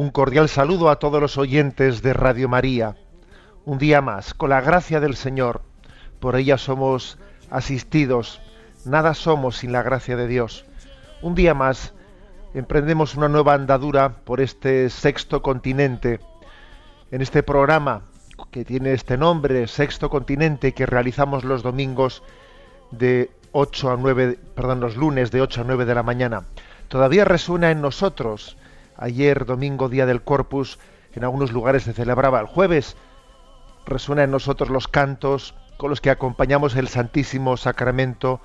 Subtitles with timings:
[0.00, 2.96] Un cordial saludo a todos los oyentes de Radio María.
[3.66, 5.60] Un día más, con la gracia del Señor,
[6.20, 7.18] por ella somos
[7.50, 8.40] asistidos.
[8.86, 10.64] Nada somos sin la gracia de Dios.
[11.20, 11.92] Un día más,
[12.54, 16.18] emprendemos una nueva andadura por este sexto continente.
[17.10, 18.04] En este programa
[18.50, 22.22] que tiene este nombre, Sexto Continente, que realizamos los domingos
[22.90, 26.44] de 8 a 9, perdón, los lunes de 8 a 9 de la mañana.
[26.88, 28.56] Todavía resuena en nosotros
[29.00, 30.78] Ayer, domingo, día del Corpus,
[31.14, 32.98] en algunos lugares se celebraba el jueves.
[33.86, 38.42] Resuena en nosotros los cantos con los que acompañamos el Santísimo Sacramento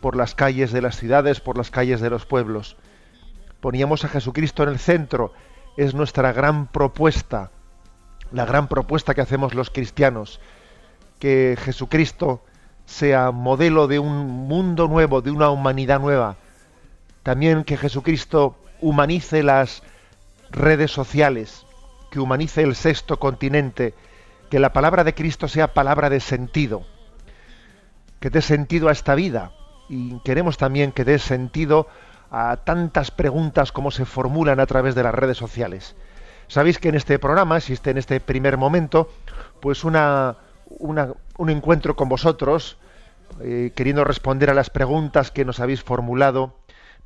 [0.00, 2.76] por las calles de las ciudades, por las calles de los pueblos.
[3.60, 5.32] Poníamos a Jesucristo en el centro.
[5.76, 7.50] Es nuestra gran propuesta,
[8.30, 10.38] la gran propuesta que hacemos los cristianos.
[11.18, 12.44] Que Jesucristo
[12.86, 16.36] sea modelo de un mundo nuevo, de una humanidad nueva.
[17.24, 19.82] También que Jesucristo humanice las
[20.50, 21.66] redes sociales,
[22.10, 23.94] que humanice el sexto continente,
[24.50, 26.86] que la palabra de Cristo sea palabra de sentido,
[28.20, 29.52] que dé sentido a esta vida.
[29.88, 31.88] Y queremos también que dé sentido
[32.30, 35.96] a tantas preguntas como se formulan a través de las redes sociales.
[36.46, 39.10] Sabéis que en este programa existe en este primer momento
[39.60, 40.36] pues una,
[40.68, 42.78] un encuentro con vosotros,
[43.40, 46.54] eh, queriendo responder a las preguntas que nos habéis formulado,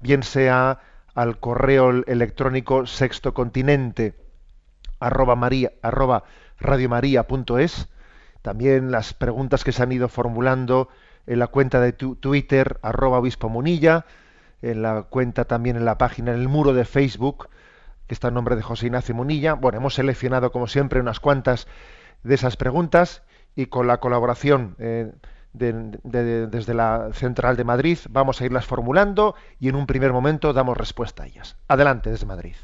[0.01, 0.81] bien sea
[1.15, 4.15] al correo electrónico sextocontinente
[5.01, 6.25] arroba maría arroba
[6.59, 7.89] radiomaria.es
[8.41, 10.89] también las preguntas que se han ido formulando
[11.27, 14.07] en la cuenta de Twitter arroba obispo munilla
[14.63, 17.49] en la cuenta también en la página en el muro de Facebook
[18.07, 19.55] que está en nombre de José Ignacio Munilla.
[19.55, 21.67] Bueno hemos seleccionado como siempre unas cuantas
[22.23, 23.23] de esas preguntas
[23.55, 25.13] y con la colaboración eh,
[25.53, 27.99] desde la Central de Madrid.
[28.11, 31.57] Vamos a irlas formulando y en un primer momento damos respuesta a ellas.
[31.69, 32.55] Adelante desde Madrid.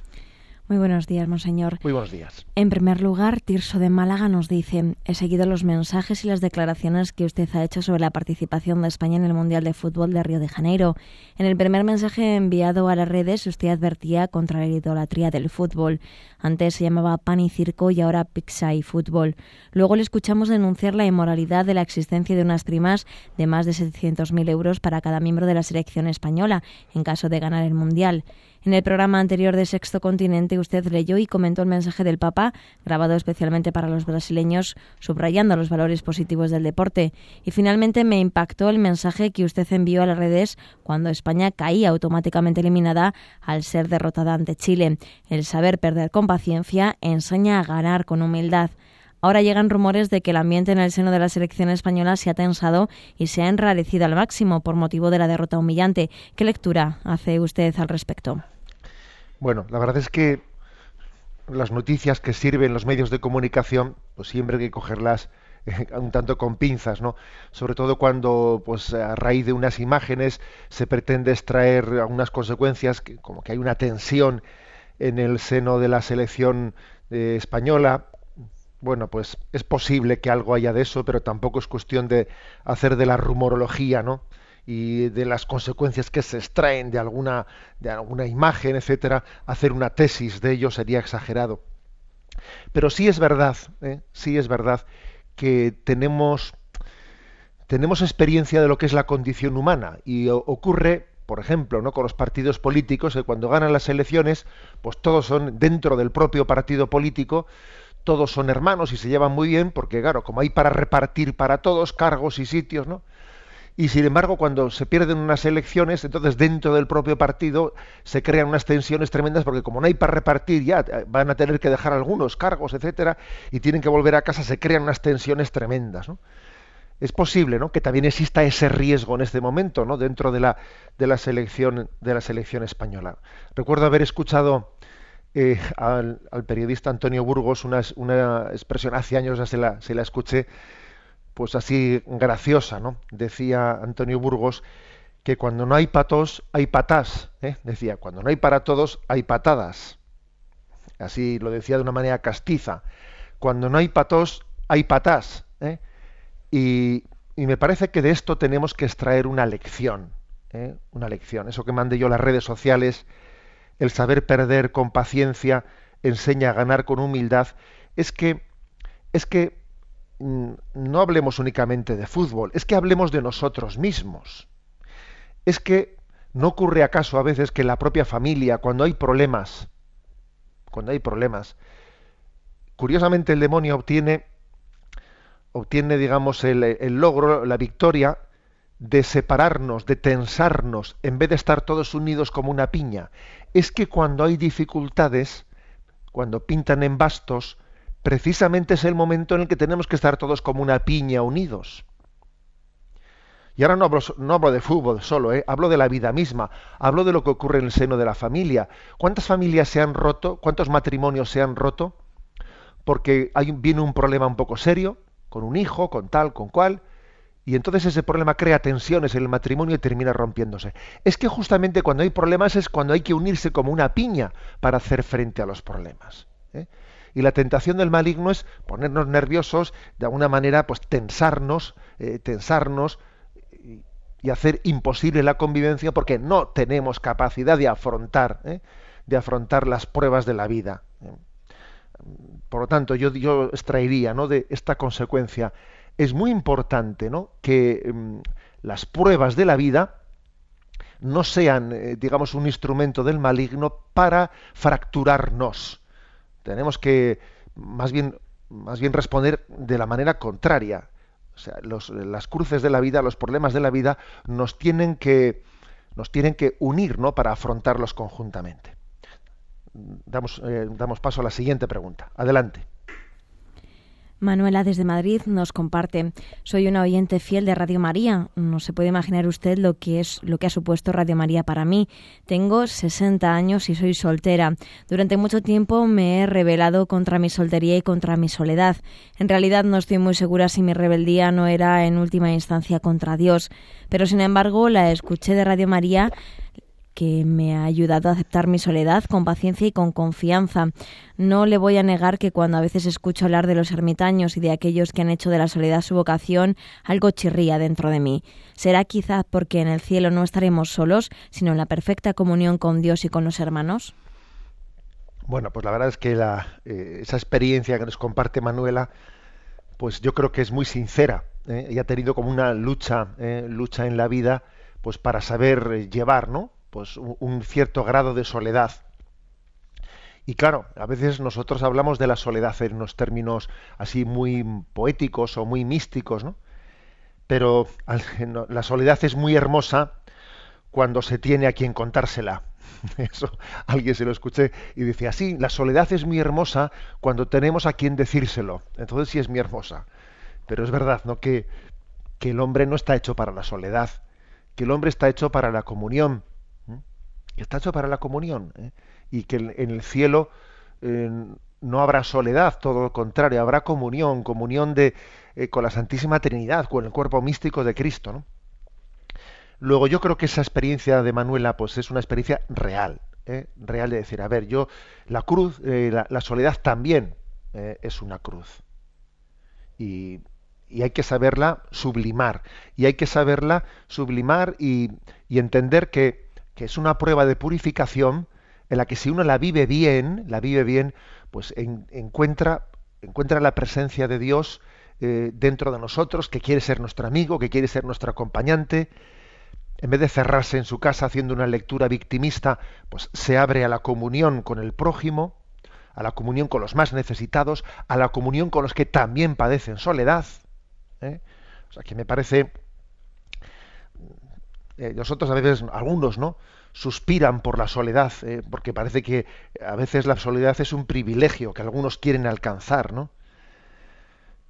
[0.68, 1.78] Muy buenos días, monseñor.
[1.82, 2.44] Muy buenos días.
[2.54, 7.14] En primer lugar, Tirso de Málaga nos dice, he seguido los mensajes y las declaraciones
[7.14, 10.22] que usted ha hecho sobre la participación de España en el Mundial de Fútbol de
[10.22, 10.94] Río de Janeiro.
[11.38, 16.00] En el primer mensaje enviado a las redes, usted advertía contra la idolatría del fútbol.
[16.38, 19.36] Antes se llamaba pan y circo y ahora pizza y fútbol.
[19.72, 23.06] Luego le escuchamos denunciar la inmoralidad de la existencia de unas primas
[23.38, 26.62] de más de 700.000 euros para cada miembro de la selección española
[26.94, 28.22] en caso de ganar el Mundial.
[28.64, 32.52] En el programa anterior de Sexto Continente usted leyó y comentó el mensaje del Papa,
[32.84, 37.12] grabado especialmente para los brasileños, subrayando los valores positivos del deporte.
[37.44, 41.90] Y finalmente me impactó el mensaje que usted envió a las redes cuando España caía
[41.90, 44.98] automáticamente eliminada al ser derrotada ante Chile.
[45.28, 48.70] El saber perder con paciencia enseña a ganar con humildad.
[49.20, 52.30] Ahora llegan rumores de que el ambiente en el seno de la selección española se
[52.30, 56.08] ha tensado y se ha enrarecido al máximo por motivo de la derrota humillante.
[56.36, 58.42] ¿Qué lectura hace usted al respecto?
[59.40, 60.40] Bueno, la verdad es que
[61.50, 65.30] las noticias que sirven los medios de comunicación, pues siempre hay que cogerlas
[65.66, 67.16] eh, un tanto con pinzas, ¿no?
[67.50, 73.16] Sobre todo cuando, pues a raíz de unas imágenes se pretende extraer algunas consecuencias, que,
[73.16, 74.42] como que hay una tensión
[74.98, 76.74] en el seno de la selección
[77.10, 78.06] eh, española,
[78.80, 82.28] bueno, pues es posible que algo haya de eso, pero tampoco es cuestión de
[82.64, 84.22] hacer de la rumorología, ¿no?
[84.70, 87.46] Y de las consecuencias que se extraen de alguna
[87.80, 91.62] de alguna imagen, etcétera, hacer una tesis de ello sería exagerado.
[92.72, 94.02] Pero sí es verdad, ¿eh?
[94.12, 94.84] sí es verdad
[95.36, 96.52] que tenemos
[97.66, 101.92] tenemos experiencia de lo que es la condición humana y ocurre por ejemplo, ¿no?
[101.92, 104.46] con los partidos políticos, que cuando ganan las elecciones,
[104.82, 107.46] pues todos son dentro del propio partido político,
[108.04, 111.58] todos son hermanos y se llevan muy bien, porque claro, como hay para repartir para
[111.58, 113.02] todos cargos y sitios, ¿no?
[113.78, 118.48] Y sin embargo cuando se pierden unas elecciones, entonces dentro del propio partido se crean
[118.48, 121.70] unas tensiones tremendas porque como no hay para repartir ya eh, van a tener que
[121.70, 123.18] dejar algunos cargos, etcétera,
[123.52, 126.10] y tienen que volver a casa, se crean unas tensiones tremendas.
[126.98, 127.70] Es posible, ¿no?
[127.70, 129.96] que también exista ese riesgo en este momento, ¿no?
[129.96, 130.56] dentro de la
[130.98, 133.18] de la selección de la selección española.
[133.54, 134.72] Recuerdo haber escuchado
[135.34, 140.02] eh, al, periodista Antonio Burgos una, una expresión hace años ya se la, se la
[140.02, 140.48] escuché
[141.38, 142.96] pues así graciosa, ¿no?
[143.12, 144.64] Decía Antonio Burgos
[145.22, 147.54] que cuando no hay patos hay patás, ¿eh?
[147.62, 150.00] decía, cuando no hay para todos hay patadas.
[150.98, 152.82] Así lo decía de una manera castiza.
[153.38, 155.44] Cuando no hay patos hay patás.
[155.60, 155.78] ¿eh?
[156.50, 157.04] Y,
[157.36, 160.10] me parece que de esto tenemos que extraer una lección,
[160.52, 160.74] ¿eh?
[160.90, 161.48] una lección.
[161.48, 163.06] Eso que mandé yo las redes sociales,
[163.78, 165.64] el saber perder con paciencia
[166.02, 167.46] enseña a ganar con humildad,
[167.94, 168.42] es que
[169.12, 169.56] es que
[170.18, 174.48] no hablemos únicamente de fútbol, es que hablemos de nosotros mismos.
[175.44, 175.96] Es que
[176.32, 179.68] no ocurre acaso a veces que la propia familia, cuando hay problemas,
[180.70, 181.56] cuando hay problemas,
[182.76, 184.26] curiosamente el demonio obtiene,
[185.52, 188.18] obtiene, digamos, el, el logro, la victoria
[188.78, 193.10] de separarnos, de tensarnos, en vez de estar todos unidos como una piña.
[193.54, 195.46] Es que cuando hay dificultades,
[196.12, 197.58] cuando pintan en bastos,
[198.02, 201.84] precisamente es el momento en el que tenemos que estar todos como una piña unidos.
[203.56, 205.42] Y ahora no hablo, no hablo de fútbol solo, ¿eh?
[205.48, 208.14] hablo de la vida misma, hablo de lo que ocurre en el seno de la
[208.14, 208.68] familia.
[208.98, 210.36] ¿Cuántas familias se han roto?
[210.36, 211.96] ¿Cuántos matrimonios se han roto?
[212.84, 214.98] Porque hay, viene un problema un poco serio,
[215.28, 216.82] con un hijo, con tal, con cual,
[217.48, 220.74] y entonces ese problema crea tensiones en el matrimonio y termina rompiéndose.
[221.02, 224.76] Es que justamente cuando hay problemas es cuando hay que unirse como una piña para
[224.76, 226.26] hacer frente a los problemas.
[226.52, 226.66] ¿eh?
[227.18, 233.00] Y la tentación del maligno es ponernos nerviosos, de alguna manera, pues tensarnos, eh, tensarnos
[233.50, 238.60] y, hacer imposible la convivencia porque no tenemos capacidad de afrontar, ¿eh?
[239.06, 240.84] de afrontar las pruebas de la vida.
[242.48, 244.28] Por lo tanto, yo, yo extraería ¿no?
[244.28, 245.52] de esta consecuencia.
[245.96, 247.32] Es muy importante ¿no?
[247.40, 248.18] que mm,
[248.62, 250.02] las pruebas de la vida
[251.00, 255.80] no sean, eh, digamos, un instrumento del maligno para fracturarnos,
[256.48, 257.18] tenemos que
[257.54, 258.14] más bien,
[258.94, 260.88] responder de la manera contraria.
[261.34, 265.44] O sea, las cruces de la vida, los problemas de la vida nos tienen que,
[265.94, 267.14] nos tienen que unir ¿no?
[267.14, 268.76] para afrontarlos conjuntamente.
[269.74, 272.10] Damos, eh, damos paso a la siguiente pregunta.
[272.16, 272.66] Adelante.
[274.20, 276.12] Manuela desde Madrid nos comparte,
[276.42, 278.28] soy una oyente fiel de Radio María.
[278.34, 281.64] No se puede imaginar usted lo que es lo que ha supuesto Radio María para
[281.64, 281.88] mí.
[282.26, 284.56] Tengo 60 años y soy soltera.
[284.88, 288.76] Durante mucho tiempo me he rebelado contra mi soltería y contra mi soledad.
[289.18, 293.16] En realidad no estoy muy segura si mi rebeldía no era en última instancia contra
[293.16, 293.50] Dios,
[293.88, 296.12] pero sin embargo la escuché de Radio María
[296.98, 300.70] que me ha ayudado a aceptar mi soledad con paciencia y con confianza.
[301.16, 304.40] No le voy a negar que cuando a veces escucho hablar de los ermitaños y
[304.40, 308.24] de aquellos que han hecho de la soledad su vocación, algo chirría dentro de mí.
[308.56, 312.82] ¿Será quizás porque en el cielo no estaremos solos, sino en la perfecta comunión con
[312.82, 313.94] Dios y con los hermanos?
[315.28, 316.18] Bueno, pues la verdad es que
[316.64, 318.90] eh, esa experiencia que nos comparte Manuela,
[319.76, 321.26] pues yo creo que es muy sincera.
[321.46, 321.78] ¿eh?
[321.78, 323.46] ha tenido como una lucha, ¿eh?
[323.48, 324.42] lucha en la vida,
[324.82, 326.57] pues para saber llevar, ¿no?
[326.70, 328.72] Pues un cierto grado de soledad.
[330.28, 333.48] Y claro, a veces nosotros hablamos de la soledad en unos términos
[333.78, 334.44] así muy
[334.74, 336.36] poéticos o muy místicos, ¿no?
[337.26, 337.66] Pero
[338.50, 339.94] la soledad es muy hermosa
[340.70, 342.42] cuando se tiene a quien contársela.
[342.98, 347.64] Eso alguien se lo escuché y decía, sí, la soledad es muy hermosa cuando tenemos
[347.64, 348.60] a quien decírselo.
[348.76, 349.86] Entonces sí es muy hermosa.
[350.46, 351.20] Pero es verdad, ¿no?
[351.20, 351.46] Que,
[352.18, 353.88] que el hombre no está hecho para la soledad,
[354.56, 356.22] que el hombre está hecho para la comunión,
[357.42, 358.70] está hecho para la comunión ¿eh?
[359.10, 360.30] y que en el cielo
[360.82, 361.10] eh,
[361.60, 364.94] no habrá soledad, todo lo contrario, habrá comunión, comunión de,
[365.34, 368.24] eh, con la Santísima Trinidad, con el cuerpo místico de Cristo.
[369.60, 373.00] Luego yo creo que esa experiencia de Manuela pues es una experiencia real,
[373.56, 374.68] real de decir, a ver, yo
[375.06, 377.16] la cruz, la, soledad también
[377.52, 378.62] es una cruz.
[379.76, 380.20] Y,
[380.68, 382.42] y, hay que saberla sublimar,
[382.76, 384.92] y hay que saberla sublimar y,
[385.28, 386.27] y entender que
[386.58, 388.26] que es una prueba de purificación
[388.68, 390.92] en la que si uno la vive bien, la vive bien,
[391.30, 392.66] pues encuentra,
[393.00, 394.60] encuentra la presencia de Dios
[395.00, 398.88] eh, dentro de nosotros, que quiere ser nuestro amigo, que quiere ser nuestro acompañante.
[399.76, 403.68] En vez de cerrarse en su casa haciendo una lectura victimista, pues se abre a
[403.68, 405.36] la comunión con el prójimo,
[405.94, 409.76] a la comunión con los más necesitados, a la comunión con los que también padecen
[409.76, 410.26] soledad.
[411.02, 411.20] ¿eh?
[411.70, 412.50] O sea que me parece
[414.78, 416.36] eh, nosotros a veces, algunos, ¿no?
[416.72, 419.26] Suspiran por la soledad, eh, porque parece que
[419.64, 423.10] a veces la soledad es un privilegio que algunos quieren alcanzar, ¿no?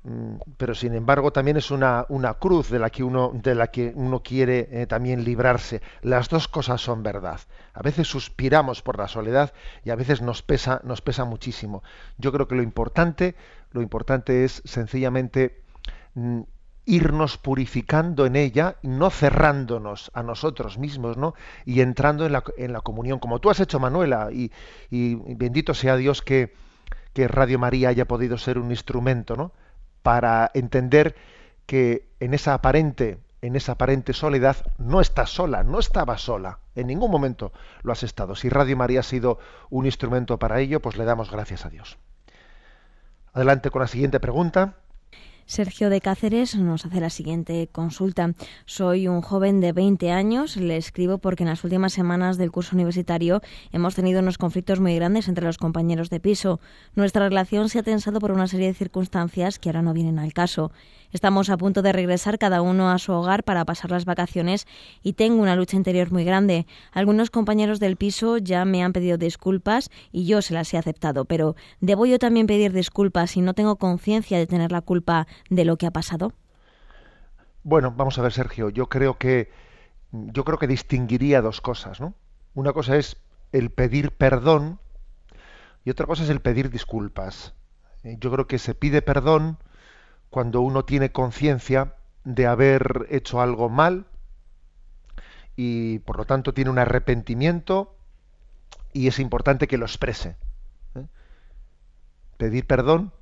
[0.04, 3.68] Mm, pero sin embargo también es una, una, cruz de la que uno, de la
[3.68, 5.82] que uno quiere eh, también librarse.
[6.02, 7.40] Las dos cosas son verdad.
[7.74, 9.52] A veces suspiramos por la soledad
[9.84, 11.82] y a veces nos pesa, nos pesa muchísimo.
[12.16, 13.34] Yo creo que lo importante,
[13.72, 15.62] lo importante es sencillamente
[16.14, 16.42] mm,
[16.88, 21.34] irnos purificando en ella, no cerrándonos a nosotros mismos, ¿no?
[21.66, 24.50] Y entrando en la, en la comunión, como tú has hecho, Manuela, y,
[24.90, 26.54] bendito sea Dios que,
[27.12, 29.52] que Radio María haya podido ser un instrumento, ¿no?
[30.02, 31.14] Para entender
[31.66, 36.86] que en esa aparente, en esa aparente soledad no estás sola, no estaba sola, en
[36.86, 37.52] ningún momento
[37.82, 38.34] lo has estado.
[38.34, 41.98] Si Radio María ha sido un instrumento para ello, pues le damos gracias a Dios.
[43.34, 44.76] Adelante con la siguiente pregunta.
[45.48, 48.34] Sergio de Cáceres nos hace la siguiente consulta.
[48.66, 52.76] Soy un joven de 20 años, le escribo porque en las últimas semanas del curso
[52.76, 53.40] universitario
[53.72, 56.60] hemos tenido unos conflictos muy grandes entre los compañeros de piso.
[56.94, 60.34] Nuestra relación se ha tensado por una serie de circunstancias que ahora no vienen al
[60.34, 60.70] caso.
[61.10, 64.66] Estamos a punto de regresar cada uno a su hogar para pasar las vacaciones
[65.02, 66.66] y tengo una lucha interior muy grande.
[66.92, 71.24] Algunos compañeros del piso ya me han pedido disculpas y yo se las he aceptado,
[71.24, 75.64] pero ¿debo yo también pedir disculpas si no tengo conciencia de tener la culpa de
[75.64, 76.34] lo que ha pasado?
[77.62, 78.68] Bueno, vamos a ver, Sergio.
[78.68, 79.50] Yo creo que
[80.12, 82.14] yo creo que distinguiría dos cosas, ¿no?
[82.54, 83.16] Una cosa es
[83.52, 84.78] el pedir perdón
[85.84, 87.54] y otra cosa es el pedir disculpas.
[88.04, 89.58] Eh, yo creo que se pide perdón
[90.30, 91.94] cuando uno tiene conciencia
[92.24, 94.06] de haber hecho algo mal
[95.56, 97.96] y por lo tanto tiene un arrepentimiento
[98.92, 100.36] y es importante que lo exprese.
[100.94, 101.06] ¿eh?
[102.36, 103.12] Pedir perdón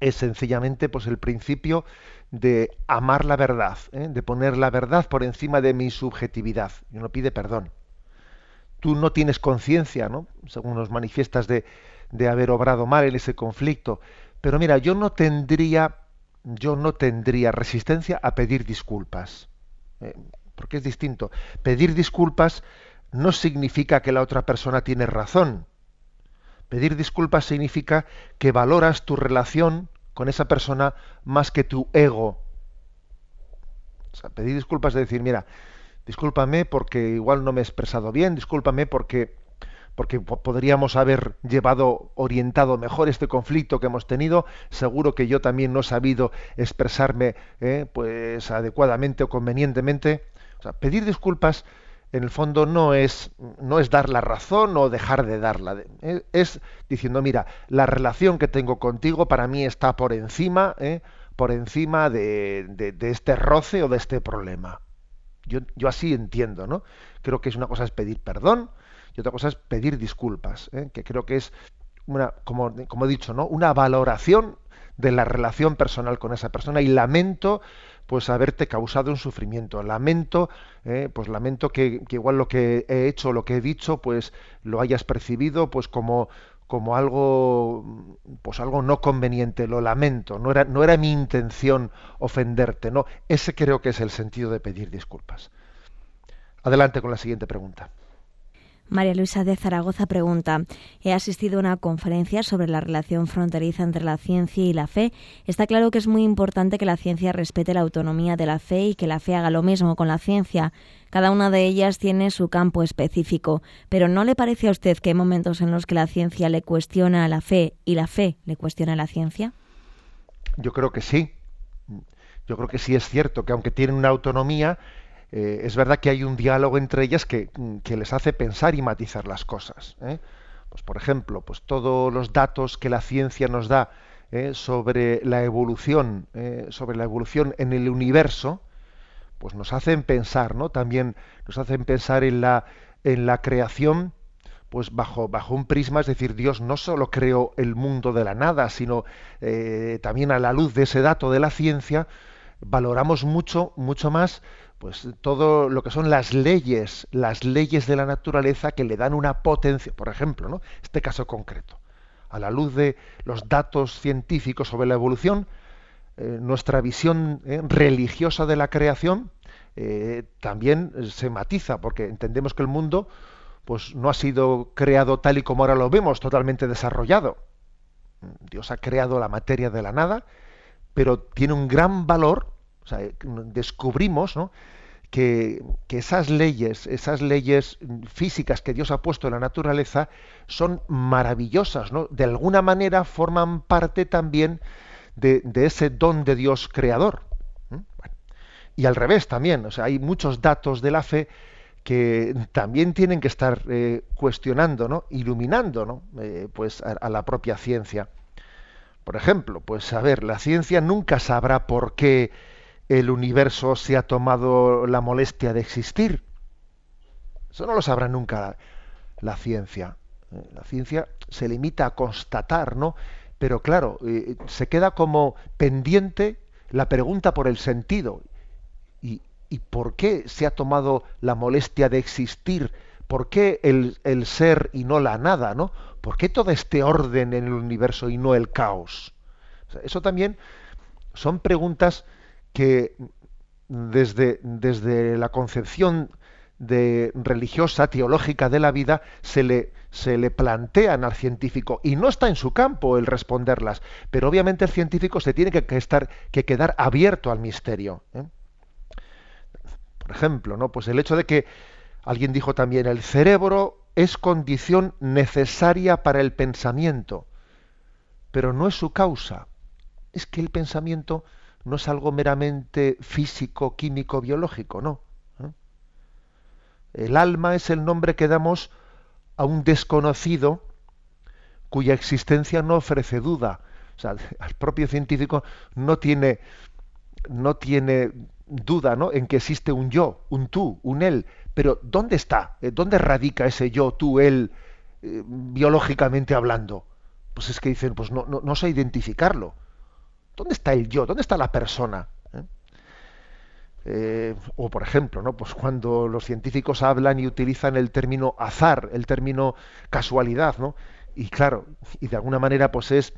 [0.00, 1.84] es sencillamente pues el principio
[2.30, 4.08] de amar la verdad, ¿eh?
[4.08, 6.72] de poner la verdad por encima de mi subjetividad.
[6.90, 7.70] Y uno pide perdón.
[8.80, 10.26] Tú no tienes conciencia, ¿no?
[10.48, 11.64] según nos manifiestas, de,
[12.10, 14.00] de haber obrado mal en ese conflicto.
[14.40, 16.01] Pero mira, yo no tendría
[16.44, 19.48] yo no tendría resistencia a pedir disculpas.
[20.00, 20.14] Eh,
[20.54, 21.30] porque es distinto.
[21.62, 22.62] Pedir disculpas
[23.10, 25.66] no significa que la otra persona tiene razón.
[26.68, 28.06] Pedir disculpas significa
[28.38, 30.94] que valoras tu relación con esa persona
[31.24, 32.40] más que tu ego.
[34.12, 35.46] O sea, pedir disculpas es decir, mira,
[36.06, 39.36] discúlpame porque igual no me he expresado bien, discúlpame porque
[39.94, 44.46] porque podríamos haber llevado orientado mejor este conflicto que hemos tenido.
[44.70, 50.24] Seguro que yo también no he sabido expresarme eh, pues adecuadamente o convenientemente.
[50.80, 51.64] Pedir disculpas
[52.12, 55.82] en el fondo no es no es dar la razón o dejar de darla.
[56.02, 61.00] Eh, es diciendo, mira, la relación que tengo contigo para mí está por encima, eh,
[61.36, 64.80] por encima de, de, este roce o de este problema.
[65.46, 66.84] Yo, yo así entiendo, ¿no?
[67.22, 68.70] Creo que es una cosa es pedir perdón,
[69.16, 70.88] y otra cosa es pedir disculpas, ¿eh?
[70.92, 71.52] que creo que es
[72.06, 73.46] una, como, he dicho, ¿no?
[73.46, 74.56] una valoración
[74.96, 77.62] de la relación personal con esa persona y lamento
[78.06, 80.50] pues haberte causado un sufrimiento lamento
[80.84, 81.08] ¿eh?
[81.12, 85.02] pues lamento que, igual lo que he hecho lo que he dicho pues lo hayas
[85.02, 86.28] percibido pues como
[86.66, 87.84] como algo
[88.42, 93.54] pues algo no conveniente lo lamento no era no era mi intención ofenderte no ese
[93.54, 95.50] creo que es el sentido de pedir disculpas
[96.62, 97.90] adelante con la siguiente pregunta
[98.92, 100.64] María Luisa de Zaragoza pregunta,
[101.00, 105.14] he asistido a una conferencia sobre la relación fronteriza entre la ciencia y la fe.
[105.46, 108.88] Está claro que es muy importante que la ciencia respete la autonomía de la fe
[108.88, 110.74] y que la fe haga lo mismo con la ciencia.
[111.08, 115.10] Cada una de ellas tiene su campo específico, pero ¿no le parece a usted que
[115.10, 118.36] hay momentos en los que la ciencia le cuestiona a la fe y la fe
[118.44, 119.54] le cuestiona a la ciencia?
[120.58, 121.32] Yo creo que sí.
[122.46, 124.78] Yo creo que sí es cierto que aunque tienen una autonomía,
[125.32, 127.48] eh, es verdad que hay un diálogo entre ellas que,
[127.84, 129.96] les hace pensar y matizar las cosas.
[130.02, 130.18] ¿eh?
[130.68, 133.90] Pues, por ejemplo, pues todos los datos que la ciencia nos da
[134.30, 134.52] ¿eh?
[134.52, 136.26] sobre la evolución,
[136.68, 138.60] sobre la evolución en el universo,
[139.38, 140.68] pues nos hacen pensar, ¿no?
[140.68, 141.16] También
[141.48, 142.66] nos hacen pensar en la,
[143.02, 144.12] en la creación,
[144.68, 148.34] pues bajo, bajo un prisma, es decir, Dios no solo creó el mundo de la
[148.34, 149.04] nada, sino
[150.00, 152.06] también a la luz de ese dato de la ciencia,
[152.64, 154.42] valoramos mucho, mucho más
[154.78, 159.14] pues todo lo que son las leyes, las leyes de la naturaleza que le dan
[159.14, 160.60] una potencia, por ejemplo, ¿no?
[160.82, 161.78] Este caso concreto,
[162.28, 165.46] a la luz de los datos científicos sobre la evolución,
[166.16, 169.30] eh, nuestra visión eh, religiosa de la creación
[169.76, 173.06] eh, también se matiza, porque entendemos que el mundo
[173.64, 177.36] pues no ha sido creado tal y como ahora lo vemos, totalmente desarrollado.
[178.50, 180.24] Dios ha creado la materia de la nada,
[180.94, 182.52] pero tiene un gran valor,
[183.54, 184.50] descubrimos ¿no?
[185.12, 187.78] que, esas leyes, esas leyes
[188.12, 190.08] físicas que Dios ha puesto en la naturaleza
[190.46, 192.08] son maravillosas, ¿no?
[192.10, 194.60] De alguna manera forman parte también
[195.14, 197.20] de, ese don de Dios creador.
[198.74, 201.28] Y al revés también, o sea, hay muchos datos de la fe
[201.84, 205.04] que también tienen que estar eh, cuestionando, ¿no?
[205.10, 206.02] iluminando ¿no?
[206.22, 208.08] Eh, pues a, la propia ciencia.
[209.04, 212.30] Por ejemplo, pues a ver, la ciencia nunca sabrá por qué
[212.88, 216.22] el universo se ha tomado la molestia de existir.
[217.50, 218.56] Eso no lo sabrá nunca
[219.20, 219.96] la, ciencia.
[220.54, 222.94] La ciencia se limita a constatar, ¿no?
[223.38, 226.38] Pero claro, eh, se queda como pendiente
[226.70, 228.22] la pregunta por el sentido.
[229.00, 229.20] ¿Y,
[229.68, 232.72] por qué se ha tomado la molestia de existir?
[233.06, 235.72] ¿Por qué el, el ser y no la nada, ¿no?
[236.02, 239.14] ¿Por qué todo este orden en el universo y no el caos?
[239.84, 240.36] eso también
[241.14, 242.04] son preguntas
[242.52, 242.94] que
[243.68, 246.10] desde, desde la concepción
[246.58, 252.28] religiosa, teológica de la vida, se le, se le plantean al científico y no está
[252.28, 256.74] en su campo el responderlas, pero obviamente el científico se tiene que, estar, que quedar
[256.78, 258.04] abierto al misterio.
[258.12, 258.24] ¿eh?
[259.98, 260.70] Por ejemplo, ¿no?
[260.70, 261.46] Pues el hecho de que
[262.04, 267.26] alguien dijo también el cerebro es condición necesaria para el pensamiento,
[268.30, 269.48] pero no es su causa.
[270.12, 271.24] Es que el pensamiento
[271.64, 275.00] no es algo meramente físico, químico, biológico, no.
[275.40, 275.52] ¿Eh?
[276.94, 278.70] El alma es el nombre que damos
[279.36, 280.62] a un desconocido
[281.68, 283.60] cuya existencia no ofrece duda.
[283.96, 284.12] O sea,
[284.48, 285.44] el propio científico
[285.74, 286.40] no tiene,
[287.28, 288.12] no tiene
[288.46, 289.12] duda ¿no?
[289.12, 291.26] en que existe un yo, un tú, un él.
[291.54, 292.56] Pero ¿dónde está?
[292.60, 294.52] Eh, ¿Dónde radica ese yo, tú, él,
[295.02, 296.86] eh, biológicamente hablando?
[297.34, 299.54] Pues es que dicen, pues no, no, sé identificarlo.
[300.36, 301.06] ¿Dónde está el yo?
[301.06, 302.08] ¿Dónde está la persona?
[303.84, 305.36] Eh, o por ejemplo, ¿no?
[305.36, 309.56] Pues cuando los científicos hablan y utilizan el término azar, el término
[309.90, 310.76] casualidad, ¿no?
[311.16, 311.66] Y claro,
[312.00, 313.12] y de alguna manera, pues es,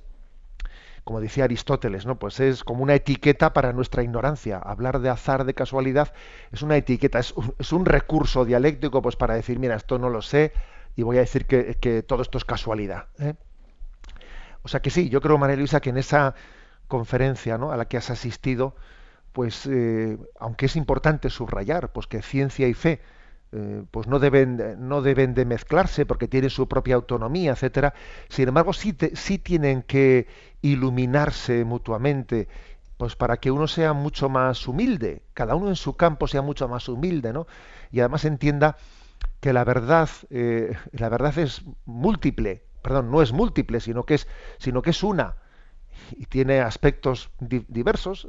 [1.04, 2.18] como decía Aristóteles, ¿no?
[2.18, 4.58] Pues es como una etiqueta para nuestra ignorancia.
[4.58, 6.12] Hablar de azar, de casualidad,
[6.50, 7.32] es una etiqueta, es
[7.72, 10.52] un, recurso dialéctico, pues para decir, mira, esto no lo sé,
[10.96, 13.08] y voy a decir que, todo esto es casualidad.
[13.18, 13.34] ¿eh?
[14.62, 16.34] O sea que sí, yo creo, María Luisa, que en esa
[16.88, 17.70] conferencia ¿no?
[17.70, 18.74] a la que has asistido,
[19.32, 23.00] pues eh, aunque es importante subrayar pues que ciencia y fe
[23.54, 27.94] eh, pues no deben no deben de mezclarse porque tienen su propia autonomía etcétera.
[28.28, 30.26] Sin embargo sí, sí tienen que
[30.62, 32.48] iluminarse mutuamente
[32.96, 36.68] pues para que uno sea mucho más humilde cada uno en su campo sea mucho
[36.68, 37.46] más humilde no
[37.92, 38.76] y además entienda
[39.40, 44.28] que la verdad eh, la verdad es múltiple perdón no es múltiple sino que es
[44.58, 45.36] sino que es una
[46.12, 48.26] y tiene aspectos diversos,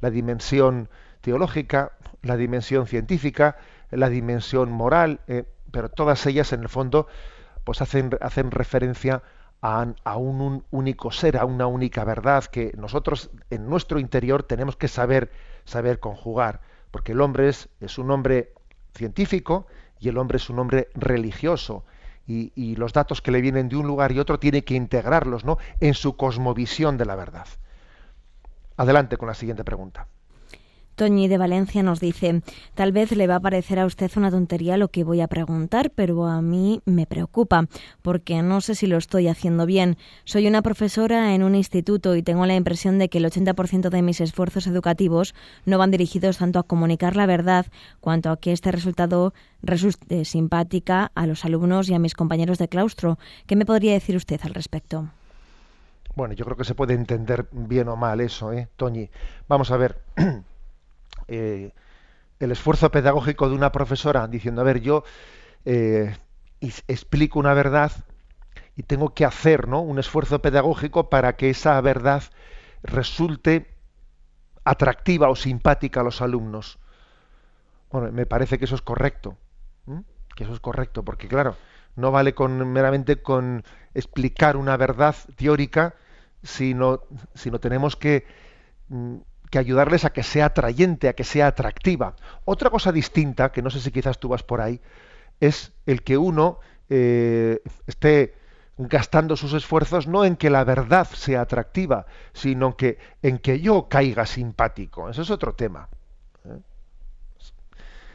[0.00, 0.88] la dimensión
[1.20, 3.56] teológica, la dimensión científica,
[3.90, 7.06] la dimensión moral, eh, pero todas ellas en el fondo
[7.64, 9.22] pues hacen, hacen referencia
[9.62, 14.42] a, a un, un, único ser, a una única verdad que nosotros en nuestro interior
[14.42, 15.30] tenemos que saber,
[15.64, 18.52] saber conjugar, porque el hombre es, es un hombre
[18.94, 19.66] científico
[19.98, 21.84] y el hombre es un hombre religioso
[22.26, 25.58] y, los datos que le vienen de un lugar y otro tiene que integrarlos ¿no?
[25.80, 27.46] en su cosmovisión de la verdad.
[28.76, 30.06] Adelante con la siguiente pregunta.
[31.00, 32.42] Toñi de Valencia nos dice,
[32.74, 35.92] tal vez le va a parecer a usted una tontería lo que voy a preguntar,
[35.94, 37.68] pero a mí me preocupa,
[38.02, 39.96] porque no sé si lo estoy haciendo bien.
[40.24, 44.02] Soy una profesora en un instituto y tengo la impresión de que el 80% de
[44.02, 45.34] mis esfuerzos educativos
[45.64, 47.64] no van dirigidos tanto a comunicar la verdad
[48.00, 49.32] cuanto a que este resultado
[49.62, 53.18] resulte simpática a los alumnos y a mis compañeros de claustro.
[53.46, 55.08] ¿Qué me podría decir usted al respecto?
[56.14, 59.08] Bueno, yo creo que se puede entender bien o mal eso, ¿eh, Toñi?
[59.48, 59.96] Vamos a ver.
[61.30, 61.72] Eh,
[62.40, 65.04] el esfuerzo pedagógico de una profesora diciendo, a ver, yo
[65.64, 66.16] eh,
[66.60, 67.92] explico una verdad
[68.76, 69.80] y tengo que hacer ¿no?
[69.80, 72.24] un esfuerzo pedagógico para que esa verdad
[72.82, 73.76] resulte
[74.64, 76.78] atractiva o simpática a los alumnos.
[77.92, 79.36] Bueno, me parece que eso es correcto.
[80.34, 81.56] Que eso es correcto, porque claro,
[81.96, 83.62] no vale con meramente con
[83.94, 85.94] explicar una verdad teórica,
[86.42, 87.02] sino,
[87.34, 88.26] sino tenemos que
[88.88, 89.16] mm,
[89.50, 92.14] que ayudarles a que sea atrayente, a que sea atractiva.
[92.44, 94.80] Otra cosa distinta, que no sé si quizás tú vas por ahí,
[95.40, 98.34] es el que uno eh, esté
[98.78, 103.88] gastando sus esfuerzos no en que la verdad sea atractiva, sino que en que yo
[103.88, 105.10] caiga simpático.
[105.10, 105.88] Eso es otro tema.
[106.44, 106.58] ¿eh?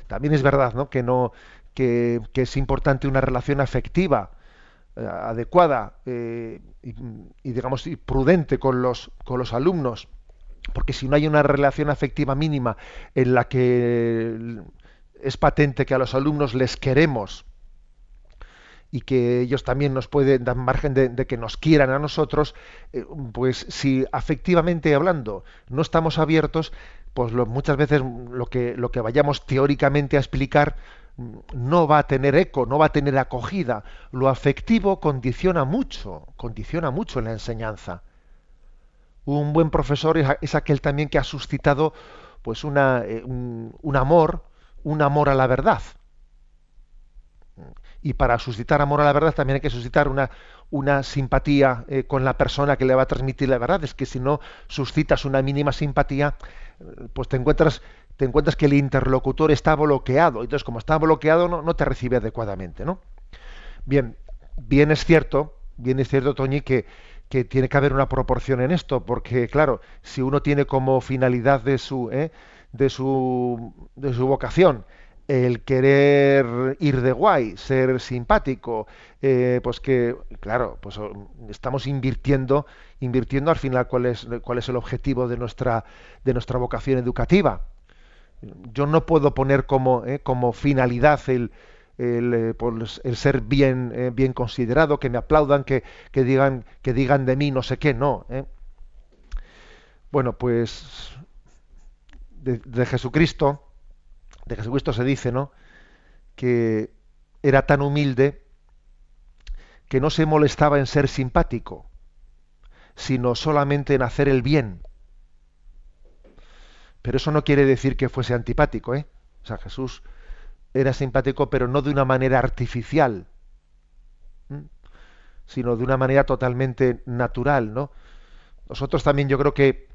[0.08, 0.90] También es verdad, ¿no?
[0.90, 1.34] Que no
[1.74, 4.32] que, es importante una relación afectiva
[4.96, 6.62] eh, adecuada y,
[7.44, 10.08] y, digamos y prudente con los con los alumnos
[10.74, 12.78] porque si no hay una relación afectiva mínima
[13.14, 14.62] en la que
[15.22, 17.46] es patente que a los alumnos les queremos
[18.92, 22.56] y que ellos también nos pueden dar margen de, que nos quieran a nosotros,
[22.94, 26.72] eh, pues si afectivamente hablando no estamos abiertos,
[27.14, 30.76] pues muchas veces lo que, lo que vayamos teóricamente a explicar
[31.54, 33.84] no va a tener eco, no va a tener acogida.
[34.12, 38.04] Lo afectivo condiciona mucho, condiciona mucho en la enseñanza.
[39.26, 41.94] Un buen profesor es, aquel también que ha suscitado
[42.42, 44.46] pues una, eh, un amor,
[44.84, 45.82] un amor a la verdad
[48.06, 50.30] y para suscitar amor a la verdad también hay que suscitar una,
[50.70, 53.84] una simpatía eh, con la persona que le va a transmitir la verdad.
[53.84, 56.36] Es que si no suscitas una mínima simpatía,
[56.80, 57.82] eh, pues te encuentras,
[58.16, 60.44] te encuentras que el interlocutor está bloqueado.
[60.44, 62.86] Entonces, como está bloqueado, no, no te recibe adecuadamente.
[62.86, 63.00] ¿no?
[63.86, 64.16] Bien,
[64.56, 66.86] bien es cierto, bien es cierto, Toñi, que,
[67.30, 71.62] que tiene que haber una proporción en esto, porque claro, si uno tiene como finalidad
[71.62, 72.32] de su, eh,
[72.72, 74.86] de su, de su vocación
[75.28, 78.88] el querer ir de guay, ser simpático,
[79.22, 81.00] eh, pues que, claro, pues
[81.50, 82.68] estamos invirtiendo,
[83.00, 85.84] invirtiendo al final cuál es, cuál es el objetivo de nuestra,
[86.24, 87.62] de nuestra vocación educativa.
[88.74, 91.52] Yo no puedo poner como, eh, como finalidad el,
[91.98, 92.56] el, eh,
[93.04, 97.52] el ser bien, bien considerado, que me aplaudan, que, que, digan, que digan de mí
[97.52, 98.26] no sé qué, no.
[100.12, 101.18] Bueno, pues
[102.32, 103.64] de, de Jesucristo,
[104.46, 105.52] de Jesucristo se dice, ¿no?
[106.36, 106.94] Que
[107.42, 108.44] era tan humilde
[109.88, 111.90] que no se molestaba en ser simpático,
[112.96, 114.82] sino solamente en hacer el bien.
[117.02, 119.06] Pero eso no quiere decir que fuese antipático, ¿eh?
[119.44, 120.02] O sea, Jesús
[120.76, 123.26] era simpático, pero no de una manera artificial,
[125.46, 127.92] sino de una manera totalmente natural, ¿no?
[128.68, 129.88] Nosotros también yo creo que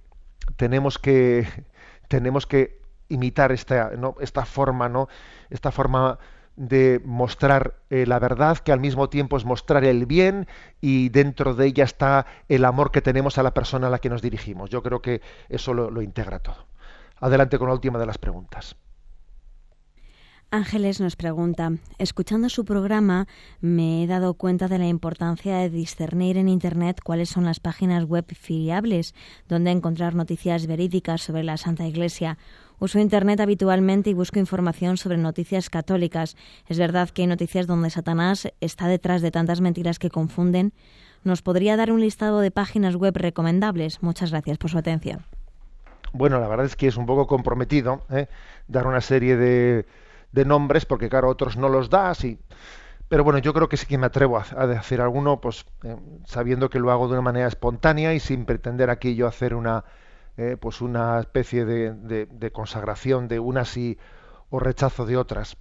[0.57, 1.47] tenemos que
[2.09, 4.15] tenemos que imitar esta, ¿no?
[4.21, 5.09] esta forma, ¿no?
[5.51, 6.19] Esta forma
[6.57, 10.47] de mostrar eh, la verdad, que al mismo tiempo es mostrar el bien
[10.81, 14.11] y dentro de ella está el amor que tenemos a la persona a la que
[14.11, 14.71] nos dirigimos.
[14.71, 16.67] Yo creo que eso lo integra todo.
[17.21, 18.77] Adelante con la última de las preguntas.
[20.53, 23.29] Ángeles nos pregunta, escuchando su programa
[23.61, 28.05] me he dado cuenta de la importancia de discernir en Internet cuáles son las páginas
[28.05, 29.15] web fiables
[29.49, 32.37] donde encontrar noticias verídicas sobre la Santa Iglesia.
[32.81, 36.37] Uso Internet habitualmente y busco información sobre noticias católicas.
[36.67, 40.73] Es verdad que hay noticias donde Satanás está detrás de tantas mentiras que confunden.
[41.23, 44.03] ¿Nos podría dar un listado de páginas web recomendables?
[44.03, 45.25] Muchas gracias por su atención.
[46.13, 48.27] Bueno, la verdad es que es un poco comprometido ¿eh?
[48.67, 49.87] dar una serie de
[50.33, 52.39] de nombres, porque claro, otros no los das y...
[53.09, 55.97] Pero bueno, yo creo que sí que me atrevo a, a decir alguno, pues eh,
[56.27, 59.85] sabiendo que lo hago de una manera espontánea y sin pretender aquí yo hacer una,
[60.37, 63.99] eh, pues una especie de, de, consagración de unas y
[64.49, 65.59] o rechazo de otras.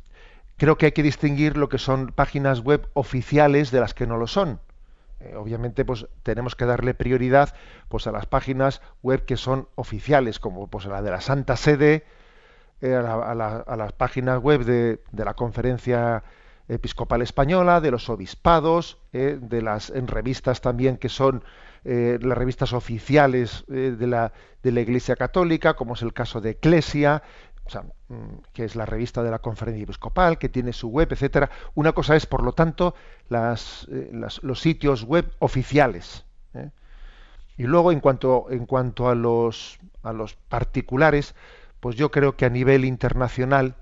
[0.55, 4.15] Creo que hay que distinguir lo que son páginas web oficiales de las que no
[4.15, 4.61] lo son.
[5.19, 7.53] Eh, obviamente, pues tenemos que darle prioridad
[7.89, 12.05] pues a las páginas web que son oficiales, como pues la de la Santa Sede,
[12.81, 16.23] eh, a, las páginas web de, la Conferencia
[16.69, 21.43] Episcopal Española, de los obispados, eh, de las en revistas también que son
[21.83, 24.31] eh, las revistas oficiales de, la,
[24.63, 27.21] de la Iglesia Católica, como es el caso de Eclesia,
[28.07, 28.13] mm,
[28.53, 31.49] que es la revista de la Conferencia Episcopal, que tiene su web, etcétera.
[31.75, 32.95] Una cosa es, por lo tanto,
[33.27, 36.23] los sitios web oficiales.
[37.57, 41.35] Y luego, en cuanto, en cuanto a, los, a los particulares,
[41.79, 43.75] pues yo creo que a nivel internacional,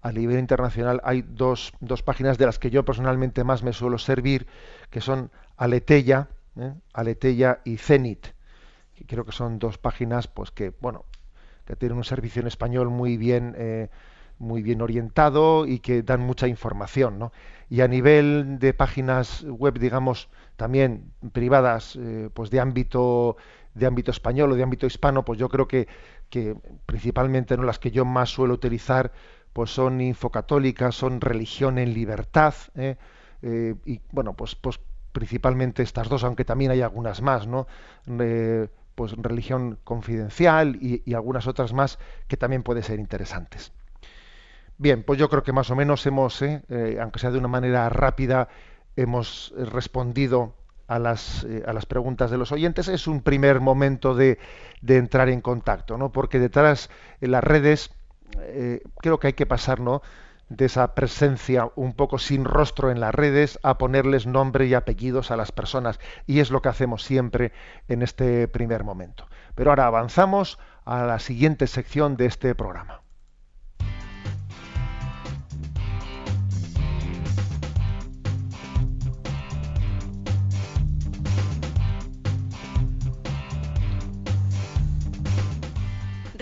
[0.00, 3.98] a nivel internacional hay dos, dos páginas de las que yo personalmente más me suelo
[3.98, 4.46] servir,
[4.90, 6.74] que son Aleteya, ¿eh?
[7.64, 8.28] Y Zenit.
[8.94, 11.04] Que creo que son dos páginas, pues que, bueno,
[11.64, 13.88] que tienen un servicio en español muy bien, eh,
[14.38, 17.32] muy bien orientado y que dan mucha información, ¿no?
[17.70, 23.36] Y a nivel de páginas web, digamos, también privadas, eh, pues de ámbito
[23.74, 25.88] de ámbito español o de ámbito hispano, pues yo creo que
[26.32, 29.12] que principalmente no las que yo más suelo utilizar
[29.52, 32.96] pues son infocatólicas, son religión en libertad, ¿eh?
[33.42, 34.80] Eh, y bueno, pues, pues
[35.12, 37.66] principalmente estas dos, aunque también hay algunas más, ¿no?
[38.94, 43.72] pues religión confidencial y, algunas otras más que también pueden ser interesantes.
[44.78, 46.62] Bien, pues yo creo que más o menos hemos, ¿eh?
[46.98, 48.48] aunque sea de una manera rápida,
[48.96, 50.54] hemos respondido
[50.94, 54.38] a las, eh, a las preguntas de los oyentes, es un primer momento de,
[54.80, 56.12] de entrar en contacto, ¿no?
[56.12, 57.90] Porque detrás en las redes
[58.40, 60.02] eh, creo que hay que pasar, ¿no?
[60.56, 65.30] de esa presencia un poco sin rostro en las redes a ponerles nombre y apellidos
[65.30, 67.52] a las personas y es lo que hacemos siempre
[67.88, 69.26] en este primer momento.
[69.54, 73.01] Pero ahora avanzamos a la siguiente sección de este programa.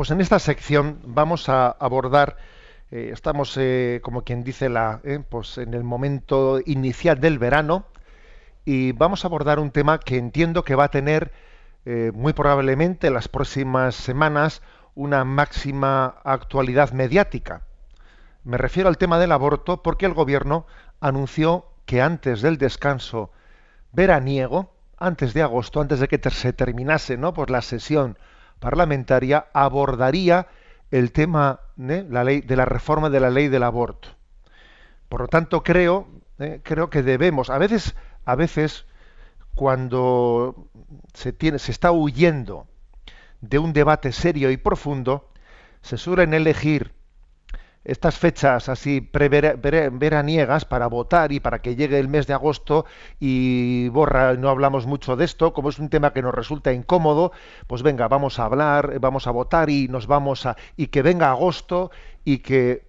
[0.00, 2.38] Pues en esta sección vamos a abordar,
[2.90, 7.84] eh, estamos eh, como quien dice la, eh, pues en el momento inicial del verano
[8.64, 11.32] y vamos a abordar un tema que entiendo que va a tener
[12.14, 14.62] muy probablemente en las próximas semanas
[14.94, 17.60] una máxima actualidad mediática.
[18.42, 20.64] Me refiero al tema del aborto porque el gobierno
[21.00, 23.32] anunció que antes del descanso
[23.92, 27.34] veraniego, antes de agosto, antes de que se terminase ¿no?
[27.34, 28.16] pues la sesión
[28.60, 30.46] parlamentaria abordaría
[30.90, 32.06] el tema ¿eh?
[32.08, 34.08] la ley, de la reforma de la ley del aborto.
[35.08, 36.06] Por lo tanto, creo,
[36.38, 36.60] ¿eh?
[36.62, 38.86] creo que debemos, a veces, a veces,
[39.54, 40.68] cuando
[41.14, 42.68] se, tiene, se está huyendo
[43.40, 45.30] de un debate serio y profundo,
[45.82, 46.92] se suelen elegir
[47.84, 52.84] estas fechas así preveraniegas para votar y para que llegue el mes de agosto
[53.18, 57.32] y borra, no hablamos mucho de esto, como es un tema que nos resulta incómodo,
[57.66, 61.30] pues venga, vamos a hablar, vamos a votar y nos vamos a y que venga
[61.30, 61.90] agosto
[62.24, 62.84] y que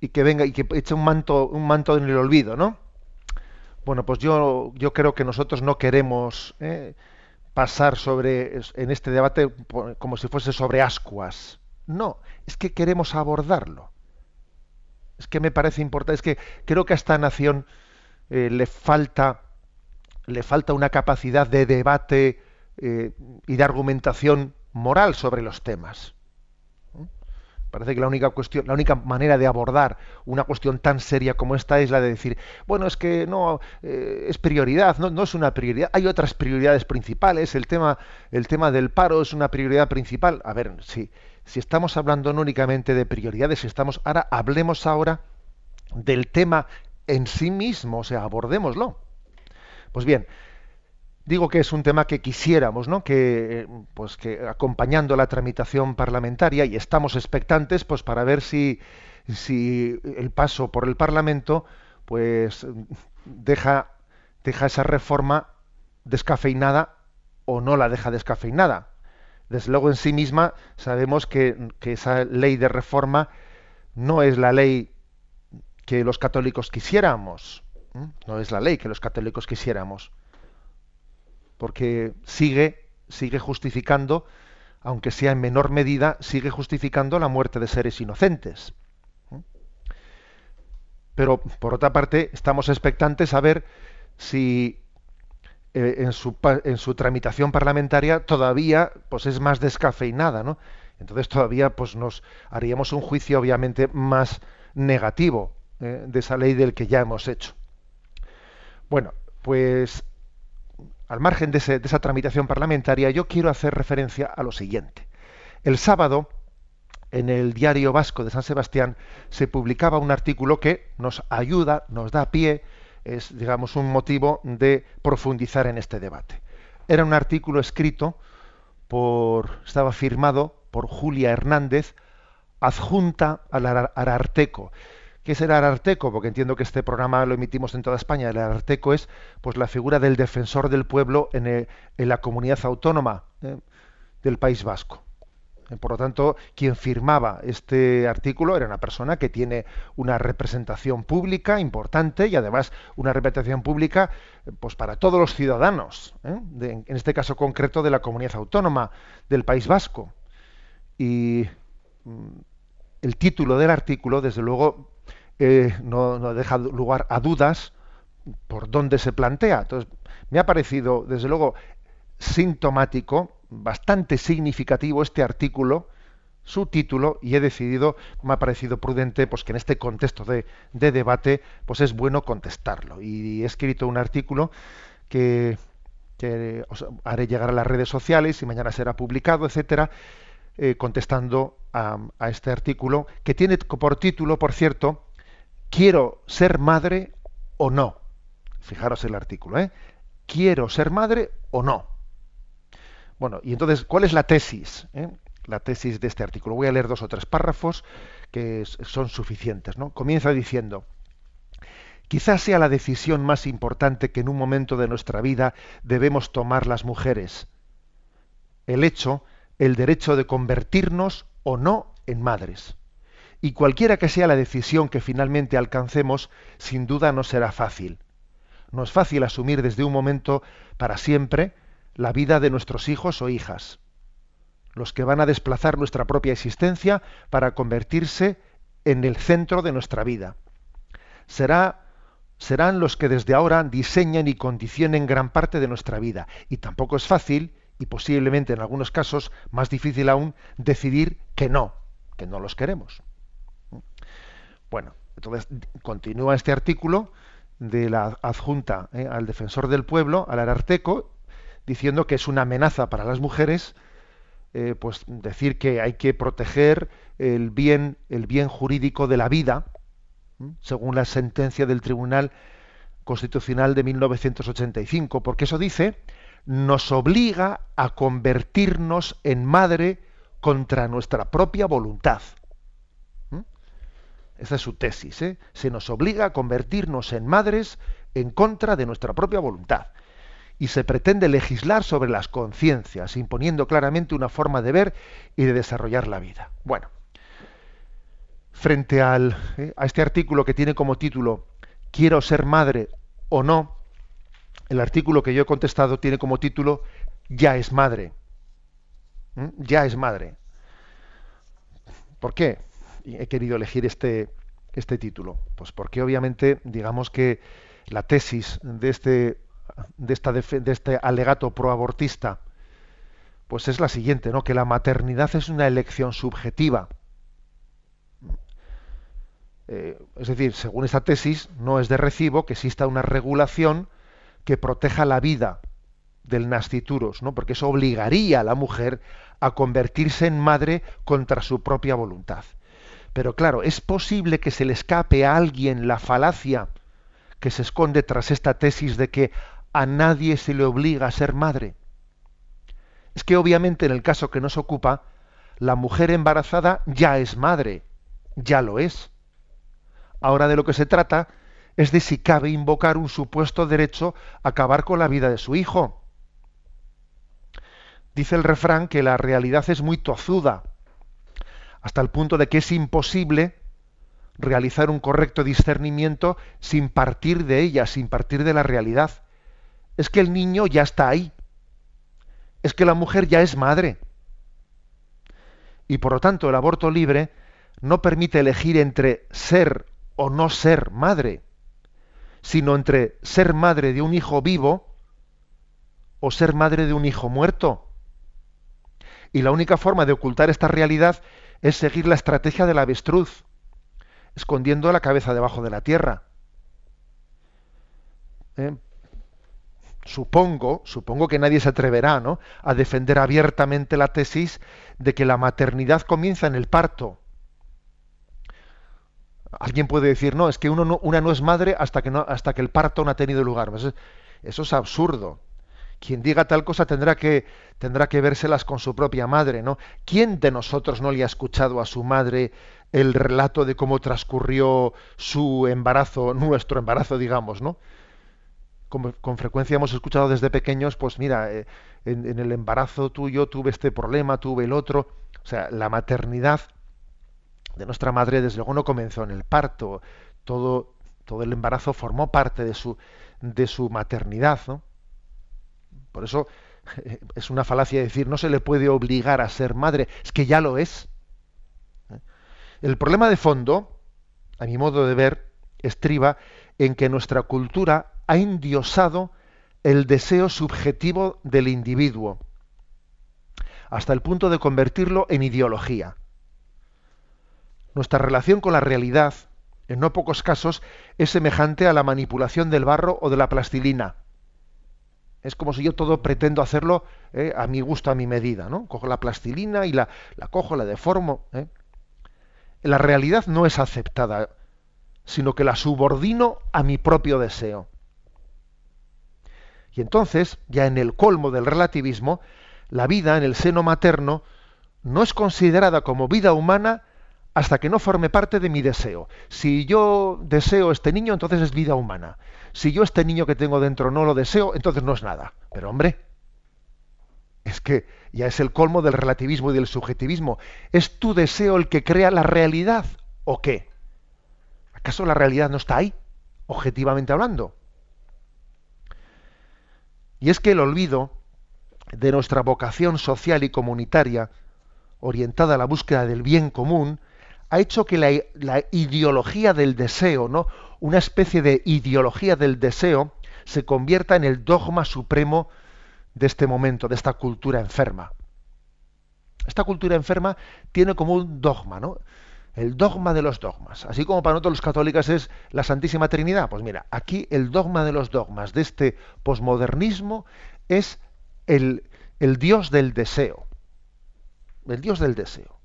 [0.00, 2.76] y que venga y que eche un manto un manto en el olvido, ¿no?
[3.84, 6.94] Bueno, pues yo yo creo que nosotros no queremos ¿eh?
[7.54, 9.48] pasar sobre en este debate
[9.98, 13.90] como si fuese sobre ascuas no, es que queremos abordarlo.
[15.18, 17.66] Es que me parece importante, es que creo que a esta nación
[18.30, 19.42] eh, le falta
[20.26, 22.42] le falta una capacidad de debate
[22.76, 23.12] eh,
[23.46, 26.14] y de argumentación moral sobre los temas.
[27.70, 31.54] Parece que la única cuestión, la única manera de abordar una cuestión tan seria como
[31.54, 35.54] esta es la de decir, bueno, es que no eh, es prioridad, no, es una
[35.54, 35.88] prioridad.
[35.92, 37.54] Hay otras prioridades principales.
[37.54, 37.98] El tema,
[38.32, 40.42] el tema del paro es una prioridad principal.
[40.44, 41.12] A ver, si,
[41.44, 45.20] si estamos hablando no únicamente de prioridades, estamos ahora hablemos ahora
[45.94, 46.66] del tema
[47.06, 48.98] en sí mismo, o sea, abordémoslo.
[49.92, 50.26] Pues bien,
[51.24, 53.02] digo que es un tema que quisiéramos, ¿no?
[53.04, 58.80] Que, pues que acompañando la tramitación parlamentaria y estamos expectantes, pues para ver si,
[59.28, 61.64] si el paso por el Parlamento,
[62.04, 62.66] pues
[63.24, 63.92] deja,
[64.44, 65.48] deja esa reforma
[66.04, 66.96] descafeinada
[67.44, 68.89] o no la deja descafeinada.
[69.50, 73.28] Desde luego en sí misma sabemos que, esa ley de reforma
[73.94, 74.94] no es la ley
[75.84, 77.62] que los católicos quisiéramos.
[78.26, 80.12] No es la ley que los católicos quisiéramos
[81.60, 84.24] porque sigue, sigue justificando,
[84.80, 88.72] aunque sea en menor medida, sigue justificando la muerte de seres inocentes.
[91.14, 93.66] Pero, por otra parte, estamos expectantes a ver
[94.16, 94.80] si
[95.74, 100.58] eh, en, su, en, su, tramitación parlamentaria todavía pues, es más descafeinada, ¿no?
[100.98, 104.40] Entonces todavía pues, nos haríamos un juicio obviamente más
[104.74, 107.54] negativo eh, de esa ley del que ya hemos hecho.
[108.88, 110.04] Bueno, pues
[111.08, 115.08] al margen de, esa tramitación parlamentaria, yo quiero hacer referencia a lo siguiente.
[115.64, 116.28] El sábado,
[117.10, 118.96] en el diario vasco de San Sebastián,
[119.28, 122.62] se publicaba un artículo que nos ayuda, nos da pie,
[123.16, 126.40] es, digamos, un motivo de profundizar en este debate.
[126.88, 128.16] Era un artículo escrito
[128.88, 131.94] por, estaba firmado por Julia Hernández,
[132.60, 134.72] adjunta al Ararteco.
[135.22, 136.12] ¿Qué es el Ararteco?
[136.12, 138.30] Porque entiendo que este programa lo emitimos en toda España.
[138.30, 139.08] El Ararteco es
[139.40, 143.58] pues la figura del defensor del pueblo en, eh, la comunidad autónoma eh,
[144.22, 145.02] del País Vasco.
[145.70, 149.64] Eh, por lo tanto, quien firmaba este artículo era una persona que tiene
[149.96, 154.10] una representación pública importante y además una representación pública
[154.58, 158.90] pues para todos los ciudadanos, en este caso concreto de la comunidad autónoma
[159.28, 160.12] del País Vasco.
[160.98, 161.48] Y
[162.04, 162.40] mm,
[163.02, 164.90] el título del artículo, desde luego,
[165.38, 167.72] eh, no, deja lugar a dudas
[168.48, 169.60] por dónde se plantea.
[169.62, 169.90] Entonces,
[170.30, 171.54] me ha parecido, desde luego,
[172.20, 175.88] sintomático, bastante significativo este artículo,
[176.44, 180.44] su título, y he decidido, me ha parecido prudente, pues que en este contexto de,
[180.72, 183.00] debate, pues es bueno contestarlo.
[183.00, 184.50] Y he escrito un artículo
[185.08, 185.58] que,
[186.68, 189.90] os haré llegar a las redes sociales y mañana será publicado, etcétera,
[190.58, 195.02] eh, contestando a, a este artículo, que tiene por título, por cierto,
[195.70, 197.14] quiero ser madre
[197.56, 197.96] o no.
[198.60, 199.70] Fijaros el artículo, ¿eh?
[200.26, 201.99] Quiero ser madre o no.
[203.20, 204.88] Bueno, y entonces, ¿cuál es la tesis?
[204.94, 205.08] Eh?
[205.44, 206.54] La tesis de este artículo.
[206.56, 207.84] Voy a leer dos o tres párrafos
[208.30, 209.76] que son suficientes.
[209.76, 209.90] ¿no?
[209.90, 210.86] Comienza diciendo,
[212.08, 215.52] quizás sea la decisión más importante que en un momento de nuestra vida
[215.82, 217.46] debemos tomar las mujeres.
[218.66, 219.22] El hecho,
[219.58, 222.78] el derecho de convertirnos o no en madres.
[223.42, 227.98] Y cualquiera que sea la decisión que finalmente alcancemos, sin duda no será fácil.
[228.70, 230.42] No es fácil asumir desde un momento
[230.78, 231.52] para siempre
[231.94, 233.80] la vida de nuestros hijos o hijas
[234.74, 238.38] los que van a desplazar nuestra propia existencia para convertirse
[238.84, 240.36] en el centro de nuestra vida.
[241.26, 241.86] Será,
[242.38, 246.28] serán los que desde ahora diseñen y condicionen gran parte de nuestra vida.
[246.48, 251.74] Y tampoco es fácil, y posiblemente en algunos casos más difícil aún, decidir que no,
[252.16, 253.02] que no los queremos.
[254.70, 255.48] Bueno, entonces
[255.82, 257.12] continúa este artículo
[257.58, 261.10] de la adjunta eh, al defensor del pueblo, al Ararteco,
[261.66, 263.74] diciendo que es una amenaza para las mujeres
[264.52, 269.66] eh, pues decir que hay que proteger el bien, el bien jurídico de la vida,
[270.60, 272.32] según la sentencia del Tribunal
[273.04, 276.00] Constitucional de 1985, porque eso dice,
[276.46, 280.00] nos obliga a convertirnos en madre
[280.40, 282.20] contra nuestra propia voluntad.
[284.36, 285.20] Esa es su tesis.
[285.22, 285.38] ¿eh?
[285.52, 287.78] Se nos obliga a convertirnos en madres
[288.14, 289.88] en contra de nuestra propia voluntad
[290.60, 294.94] y se pretende legislar sobre las conciencias, imponiendo claramente una forma de ver
[295.34, 296.50] y de desarrollar la vida.
[296.64, 296.90] Bueno,
[298.52, 301.46] frente al, eh, a este artículo que tiene como título
[301.90, 302.90] ¿Quiero ser madre
[303.30, 303.74] o no?
[304.68, 306.82] El artículo que yo he contestado tiene como título
[307.30, 308.12] Ya es madre.
[309.36, 309.48] ¿Mm?
[309.56, 310.34] Ya es madre.
[312.20, 312.58] ¿Por qué
[313.06, 314.28] he querido elegir este,
[314.74, 315.38] este título?
[315.56, 317.40] Pues porque obviamente, digamos que
[317.86, 319.49] la tesis de este
[319.96, 322.40] de, esta, de este alegato proabortista,
[323.48, 324.44] pues es la siguiente, ¿no?
[324.44, 326.88] Que la maternidad es una elección subjetiva.
[329.66, 333.88] Eh, es decir, según esta tesis, no es de recibo que exista una regulación
[334.44, 335.60] que proteja la vida
[336.24, 337.34] del nasciturus, ¿no?
[337.34, 339.00] Porque eso obligaría a la mujer
[339.40, 342.44] a convertirse en madre contra su propia voluntad.
[343.12, 346.68] Pero claro, es posible que se le escape a alguien la falacia
[347.40, 349.32] que se esconde tras esta tesis de que
[349.72, 351.74] a nadie se le obliga a ser madre.
[353.14, 355.02] Es que obviamente en el caso que nos ocupa,
[355.58, 357.82] la mujer embarazada ya es madre,
[358.36, 359.10] ya lo es.
[360.20, 361.28] Ahora de lo que se trata
[361.76, 365.56] es de si cabe invocar un supuesto derecho a acabar con la vida de su
[365.56, 366.04] hijo.
[368.14, 370.64] Dice el refrán que la realidad es muy tozuda,
[371.80, 373.56] hasta el punto de que es imposible
[374.36, 379.22] realizar un correcto discernimiento sin partir de ella, sin partir de la realidad
[379.96, 381.32] es que el niño ya está ahí.
[382.62, 383.98] Es que la mujer ya es madre.
[385.88, 387.30] Y por lo tanto el aborto libre
[387.80, 391.42] no permite elegir entre ser o no ser madre,
[392.42, 394.94] sino entre ser madre de un hijo vivo
[396.20, 397.88] o ser madre de un hijo muerto.
[399.32, 401.22] Y la única forma de ocultar esta realidad
[401.62, 403.44] es seguir la estrategia del avestruz,
[404.34, 406.24] escondiendo la cabeza debajo de la tierra.
[408.56, 408.76] ¿Eh?
[410.10, 412.40] Supongo, supongo que nadie se atreverá ¿no?
[412.62, 414.60] a defender abiertamente la tesis
[414.98, 417.18] de que la maternidad comienza en el parto.
[419.58, 422.24] Alguien puede decir, no, es que uno no, una no es madre hasta que, no,
[422.28, 423.70] hasta que el parto no ha tenido lugar.
[423.70, 423.94] Pues
[424.42, 425.40] eso es absurdo.
[426.00, 427.46] Quien diga tal cosa tendrá que,
[427.78, 429.78] tendrá que vérselas con su propia madre, ¿no?
[430.04, 432.52] ¿Quién de nosotros no le ha escuchado a su madre
[432.90, 437.76] el relato de cómo transcurrió su embarazo, nuestro embarazo, digamos, ¿no?
[438.90, 441.66] Con frecuencia hemos escuchado desde pequeños, pues mira, eh,
[442.04, 445.08] en, el embarazo tuyo tuve este problema, tuve el otro.
[445.42, 446.60] O sea, la maternidad
[447.76, 450.02] de nuestra madre desde luego no comenzó en el parto.
[450.44, 452.96] Todo, todo el embarazo formó parte de su,
[453.40, 454.60] de su maternidad.
[454.66, 454.82] ¿no?
[456.12, 456.48] Por eso
[457.34, 460.60] es una falacia decir no se le puede obligar a ser madre, es que ya
[460.60, 461.08] lo es.
[462.10, 462.18] ¿eh?
[462.82, 464.00] El problema de fondo,
[464.58, 466.36] a mi modo de ver, estriba
[466.78, 469.32] en que nuestra cultura ha endiosado
[469.82, 472.38] el deseo subjetivo del individuo,
[473.88, 476.14] hasta el punto de convertirlo en ideología.
[477.92, 479.34] Nuestra relación con la realidad,
[479.88, 480.80] en no pocos casos,
[481.18, 484.14] es semejante a la manipulación del barro o de la plastilina.
[485.42, 487.02] Es como si yo todo pretendo hacerlo
[487.32, 488.86] eh, a mi gusto, a mi medida, ¿no?
[488.86, 490.08] Cojo la plastilina y la,
[490.50, 491.48] cojo, la deformo.
[491.52, 491.66] ¿eh?
[492.82, 494.50] La realidad no es aceptada
[495.24, 497.88] sino que la subordino a mi propio deseo.
[499.92, 502.40] Y entonces, ya en el colmo del relativismo,
[502.88, 504.42] la vida en el seno materno
[505.02, 507.02] no es considerada como vida humana
[507.54, 509.28] hasta que no forme parte de mi deseo.
[509.48, 512.38] Si yo deseo este niño, entonces es vida humana.
[512.72, 515.54] Si yo este niño que tengo dentro no lo deseo, entonces no es nada.
[515.72, 516.20] Pero hombre,
[517.64, 520.58] es que ya es el colmo del relativismo y del subjetivismo.
[520.92, 523.04] ¿Es tu deseo el que crea la realidad
[523.44, 523.90] o qué?
[524.92, 526.14] ¿Acaso la realidad no está ahí,
[526.66, 527.74] objetivamente hablando?
[530.40, 531.30] Y es que el olvido
[532.12, 534.50] de nuestra vocación social y comunitaria,
[535.20, 537.20] orientada a la búsqueda del bien común,
[537.68, 540.66] ha hecho que la, ideología del deseo, ¿no?
[540.98, 543.32] una especie de ideología del deseo,
[543.64, 545.68] se convierta en el dogma supremo
[546.34, 548.32] de este momento, de esta cultura enferma.
[549.66, 550.56] Esta cultura enferma
[550.90, 552.18] tiene como un dogma, ¿no?
[552.74, 554.04] El dogma de los dogmas.
[554.06, 556.68] Así como para nosotros los católicos es la Santísima Trinidad.
[556.68, 560.46] Pues mira, aquí el dogma de los dogmas de este posmodernismo
[560.88, 561.18] es
[561.66, 562.08] el,
[562.38, 563.66] el Dios del deseo.
[564.86, 565.80] El Dios del deseo.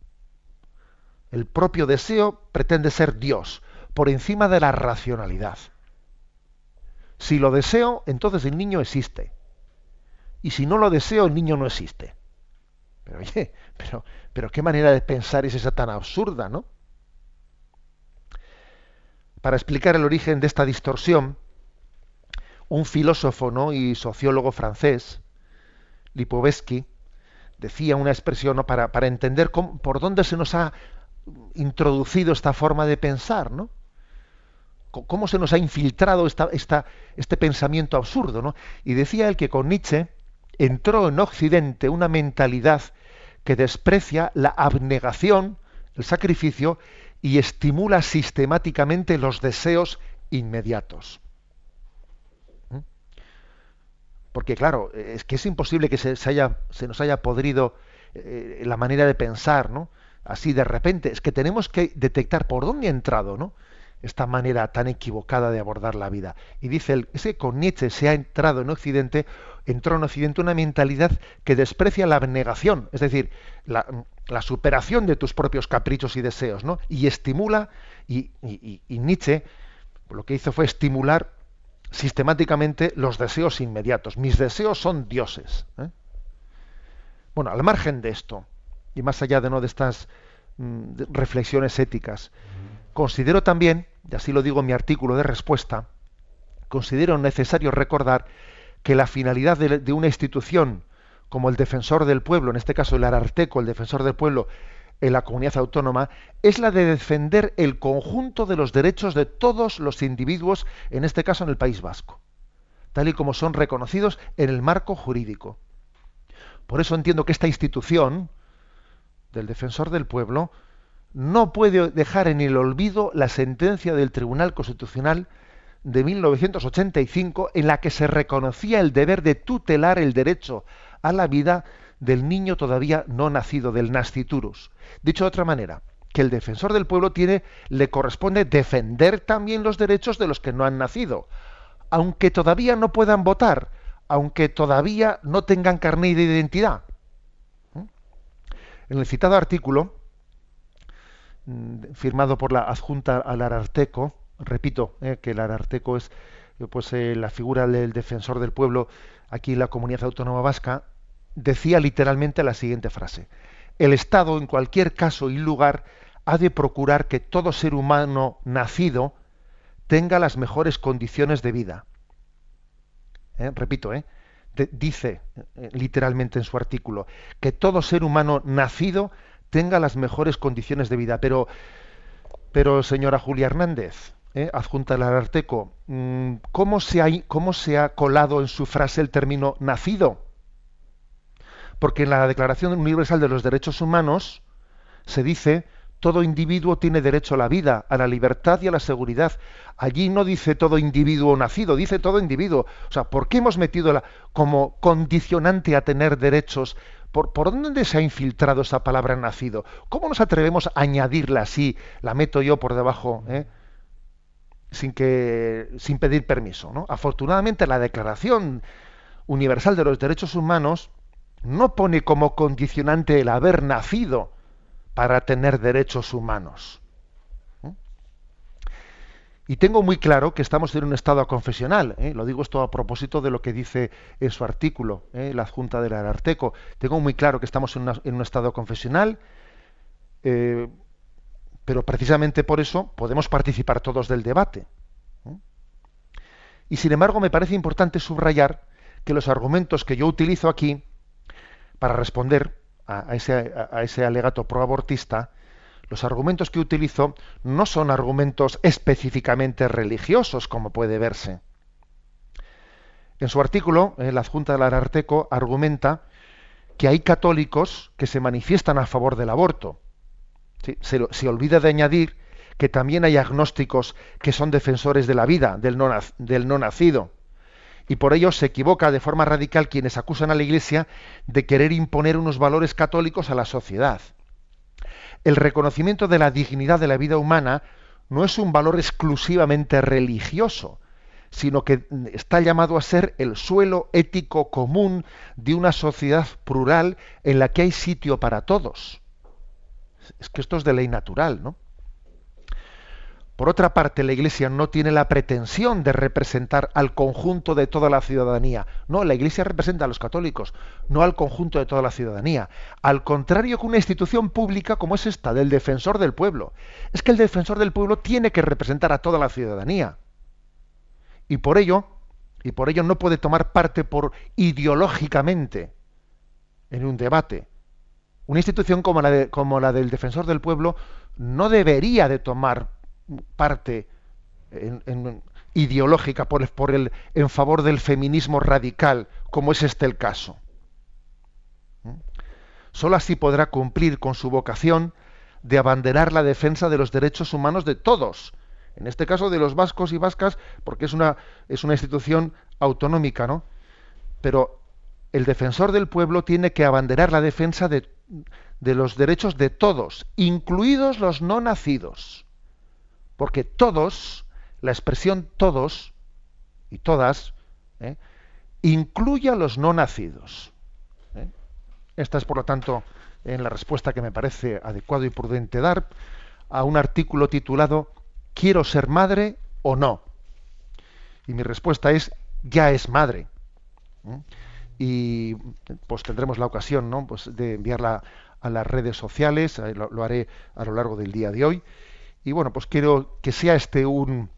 [1.31, 3.61] El propio deseo pretende ser Dios,
[3.93, 5.57] por encima de la racionalidad.
[7.17, 9.33] Si lo deseo, entonces el niño existe.
[10.41, 12.15] Y si no lo deseo, el niño no existe.
[13.03, 16.65] Pero oye, pero, pero qué manera de pensar es esa tan absurda, ¿no?
[19.45, 21.37] Para explicar el origen de esta distorsión,
[22.67, 23.73] un filósofo ¿no?
[23.73, 25.21] y sociólogo francés,
[26.15, 26.83] Lipovetsky,
[27.59, 30.73] decía una expresión para, para, entender por dónde se nos ha
[31.53, 33.69] introducido esta forma de pensar, ¿no?
[34.89, 36.49] Cómo se nos ha infiltrado esta,
[37.15, 38.55] este pensamiento absurdo, ¿no?
[38.83, 40.07] Y decía él que con Nietzsche
[40.57, 42.81] entró en Occidente una mentalidad
[43.43, 45.59] que desprecia la abnegación,
[45.93, 46.79] el sacrificio,
[47.26, 49.99] y estimula sistemáticamente los deseos
[50.30, 51.19] inmediatos.
[52.69, 52.82] ¿Mm?
[54.32, 57.73] Porque claro, es que es imposible que se, nos haya podrido
[58.13, 59.71] eh, la manera de pensar.
[60.23, 63.53] Así de repente, es que tenemos que detectar por dónde ha entrado, ¿no?
[64.03, 66.36] esta manera tan equivocada de abordar la vida.
[66.61, 69.26] Y dice él, ese con Nietzsche se ha entrado en Occidente,
[69.66, 71.11] entró en Occidente una mentalidad
[71.43, 73.32] que desprecia la abnegación, es decir,
[73.66, 73.86] la,
[74.41, 76.80] superación de tus propios caprichos y deseos, ¿no?
[76.89, 77.70] Y estimula,
[78.07, 78.32] y,
[78.89, 79.43] Nietzsche
[80.09, 81.32] lo que hizo fue estimular
[81.91, 84.18] sistemáticamente los deseos inmediatos.
[84.18, 85.66] Mis deseos son dioses.
[85.78, 85.89] ¿eh?
[87.34, 88.45] Bueno, al margen de esto,
[88.93, 90.07] y más allá de no de estas
[90.57, 92.32] mm, reflexiones éticas,
[92.93, 95.88] considero también y así lo digo en mi artículo de respuesta,
[96.68, 98.26] considero necesario recordar
[98.86, 100.83] que la finalidad de, una institución
[101.27, 104.47] como el defensor del pueblo, en este caso el Ararteco, el defensor del pueblo
[105.01, 106.11] en la comunidad autónoma,
[106.43, 111.23] es la de defender el conjunto de los derechos de todos los individuos, en este
[111.23, 112.19] caso en el País Vasco,
[112.93, 115.57] tal y como son reconocidos en el marco jurídico.
[116.67, 118.29] Por eso entiendo que esta institución
[119.31, 120.51] del defensor del pueblo
[121.11, 125.27] no puede dejar en el olvido la sentencia del Tribunal Constitucional
[125.86, 130.65] de 1985 en la que se reconocía el deber de tutelar el derecho
[131.01, 131.63] a la vida
[131.99, 134.71] del niño todavía no nacido, del nasciturus.
[135.01, 135.81] Dicho de otra manera,
[136.13, 140.51] que el defensor del pueblo tiene, le corresponde defender también los derechos de los que
[140.51, 141.29] no han nacido,
[141.89, 143.69] aunque todavía no puedan votar,
[144.07, 146.81] aunque todavía no tengan carnet de identidad.
[147.73, 147.83] ¿Mm?
[148.89, 149.93] En el citado artículo,
[151.45, 156.11] Mm, firmado por la adjunta al Ararteco, repito eh, que el Ararteco es
[156.59, 158.88] eh, pues eh, la figura del defensor del pueblo
[159.29, 160.83] aquí en la comunidad autónoma vasca,
[161.36, 163.27] decía literalmente la siguiente frase:
[163.79, 165.83] el Estado en cualquier caso y lugar
[166.25, 169.13] ha de procurar que todo ser humano nacido
[169.88, 171.86] tenga las mejores condiciones de vida.
[173.38, 173.91] repito,
[174.71, 175.21] dice
[175.73, 177.05] literalmente en su artículo
[177.39, 179.11] que todo ser humano nacido
[179.49, 181.21] tenga las mejores condiciones de vida.
[181.21, 181.47] Pero,
[182.51, 184.49] pero señora Julia Hernández, ¿eh?
[184.53, 189.09] adjunta al Arteco, mm, ¿cómo se, ha, ¿cómo se ha colado en su frase el
[189.09, 190.19] término nacido?
[191.79, 194.43] Porque en la Declaración Universal de los Derechos Humanos
[195.05, 195.65] se dice
[195.99, 199.31] todo individuo tiene derecho a la vida, a la libertad y a la seguridad.
[199.77, 202.67] Allí no dice todo individuo nacido, dice todo individuo.
[202.89, 206.77] O sea, ¿por qué hemos metido la, como condicionante a tener derechos
[207.11, 209.63] ¿Por, dónde se ha infiltrado esa palabra nacido?
[209.88, 211.77] ¿Cómo nos atrevemos a añadirla así?
[212.01, 213.45] La meto yo por debajo, ¿eh?
[214.76, 216.71] Sin, que, sin pedir permiso.
[216.71, 216.86] ¿no?
[216.89, 218.61] Afortunadamente la Declaración
[219.28, 220.91] Universal de los Derechos Humanos
[221.43, 224.32] no pone como condicionante el haber nacido
[224.93, 226.82] para tener derechos humanos.
[229.47, 231.93] Y tengo muy claro que estamos en un estado confesional.
[231.99, 232.13] ¿eh?
[232.15, 235.34] Lo digo esto a propósito de lo que dice en su artículo, ¿eh?
[235.36, 236.53] la Junta del Ararteco.
[236.80, 239.19] Tengo muy claro que estamos en, un estado confesional,
[240.23, 240.67] eh,
[241.66, 244.66] pero precisamente por eso podemos participar todos del debate.
[246.70, 248.63] Y sin embargo me parece importante subrayar
[249.03, 250.84] que los argumentos que yo utilizo aquí
[251.78, 255.32] para responder a, ese, alegato proabortista,
[255.89, 261.39] los argumentos que utilizo no son argumentos específicamente religiosos, como puede verse.
[263.20, 266.01] En su artículo, la Junta del Ararteco argumenta
[266.78, 269.80] que hay católicos que se manifiestan a favor del aborto.
[270.82, 272.18] Se, olvida de añadir
[272.57, 277.11] que también hay agnósticos que son defensores de la vida, del no, del no nacido.
[277.88, 280.88] Y por ello se equivoca de forma radical quienes acusan a la Iglesia
[281.28, 284.01] de querer imponer unos valores católicos a la sociedad
[285.26, 287.63] el reconocimiento de la dignidad de la vida humana
[288.09, 290.80] no es un valor exclusivamente religioso,
[291.32, 295.03] sino que está llamado a ser el suelo ético común
[295.36, 299.01] de una sociedad plural en la que hay sitio para todos.
[300.20, 301.56] Es que esto es de ley natural, ¿no?
[303.36, 307.89] Por otra parte, la Iglesia no tiene la pretensión de representar al conjunto de toda
[307.89, 308.66] la ciudadanía.
[308.88, 310.53] No, la Iglesia representa a los católicos,
[310.88, 312.49] no al conjunto de toda la ciudadanía.
[312.82, 316.53] Al contrario que una institución pública como es esta, del defensor del pueblo.
[316.93, 319.97] Es que el defensor del pueblo tiene que representar a toda la ciudadanía.
[321.28, 321.88] Y por ello,
[322.41, 325.74] y por ello no puede tomar parte por ideológicamente
[326.70, 327.49] en un debate.
[328.28, 330.76] Una institución como la, como la del defensor del pueblo
[331.15, 332.69] no debería de tomar
[333.36, 333.88] parte
[335.53, 340.38] ideológica por, por el, en favor del feminismo radical, como es este el caso.
[341.84, 341.93] ¿Mm?
[342.71, 344.93] Solo así podrá cumplir con su vocación
[345.43, 348.34] de abanderar la defensa de los derechos humanos de todos,
[348.76, 351.15] en este caso de los vascos y vascas, porque es una,
[351.47, 353.43] es una institución autonómica, ¿no?
[354.21, 354.59] Pero
[355.13, 357.88] el defensor del pueblo tiene que abanderar la defensa de,
[358.60, 362.26] de los derechos de todos, incluidos los no nacidos.
[363.18, 364.26] Porque todos,
[364.62, 365.93] la expresión todos
[366.70, 367.34] y todas,
[367.80, 367.95] ¿eh?
[368.62, 370.51] incluye a los no nacidos.
[371.16, 371.28] ¿eh?
[371.95, 372.84] Esta es, por lo tanto,
[373.24, 375.88] en la respuesta que me parece adecuado y prudente dar
[376.49, 377.91] a un artículo titulado
[378.34, 380.01] ¿Quiero ser madre o no?
[381.26, 382.12] Y mi respuesta es
[382.43, 383.28] ya es madre.
[384.06, 384.20] ¿eh?
[384.78, 385.36] Y
[385.88, 387.07] pues tendremos la ocasión ¿no?
[387.07, 388.03] pues, de enviarla
[388.41, 391.63] a las redes sociales, lo haré a lo largo del día de hoy
[392.26, 394.30] y bueno, pues quiero que sea este un,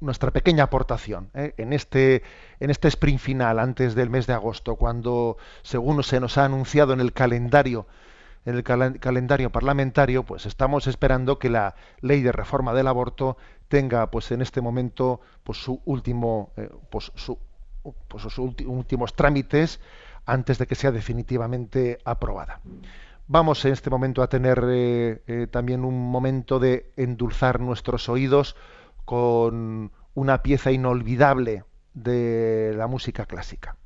[0.00, 1.54] nuestra pequeña aportación ¿eh?
[1.58, 2.22] en este
[2.60, 6.94] en este sprint final antes del mes de agosto, cuando según se nos ha anunciado
[6.94, 7.86] en el calendario
[8.46, 13.36] en el calendario parlamentario, pues estamos esperando que la ley de reforma del aborto
[13.68, 17.36] tenga, pues en este momento, pues su último, eh, pues, su,
[17.82, 19.80] pues sus últimos trámites
[20.26, 22.60] antes de que sea definitivamente aprobada.
[23.26, 28.56] Vamos en este momento a tener eh, eh, también un momento de endulzar nuestros oídos
[29.04, 31.64] con una pieza inolvidable
[31.94, 33.76] de la música clásica.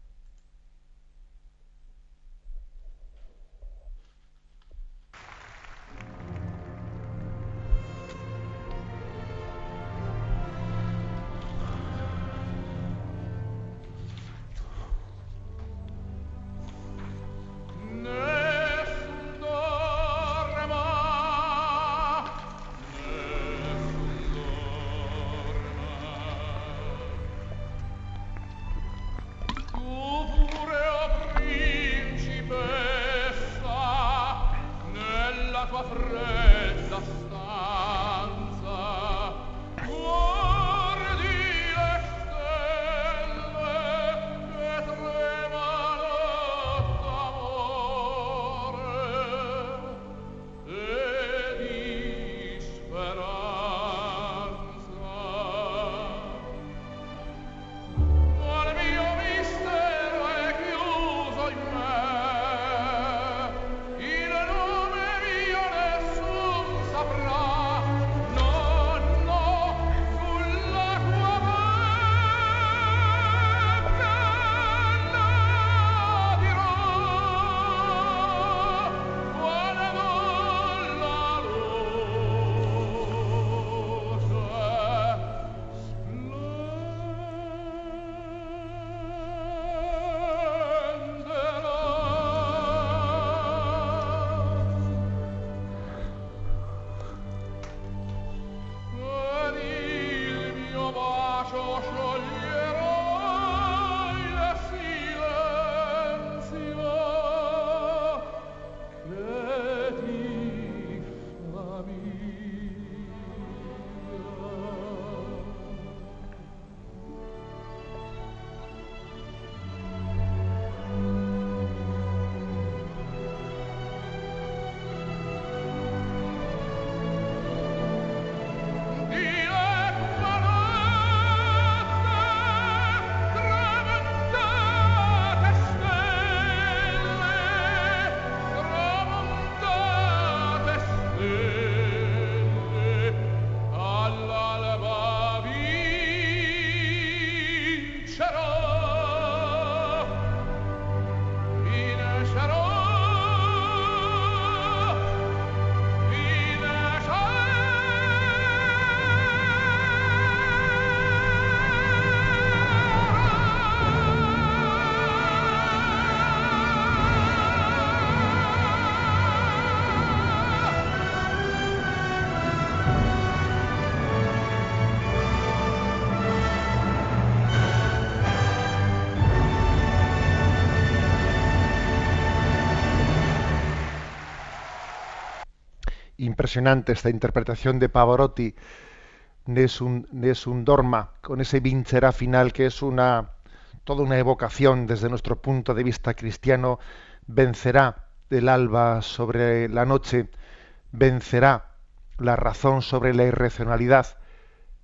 [186.53, 188.55] Impresionante esta interpretación de Pavarotti
[189.47, 193.31] es un Dorma, con ese vincerá final que es una
[193.85, 196.79] toda una evocación desde nuestro punto de vista cristiano,
[197.27, 200.29] vencerá el alba sobre la noche,
[200.93, 201.71] vencerá
[202.19, 204.19] la razón sobre la irracionalidad,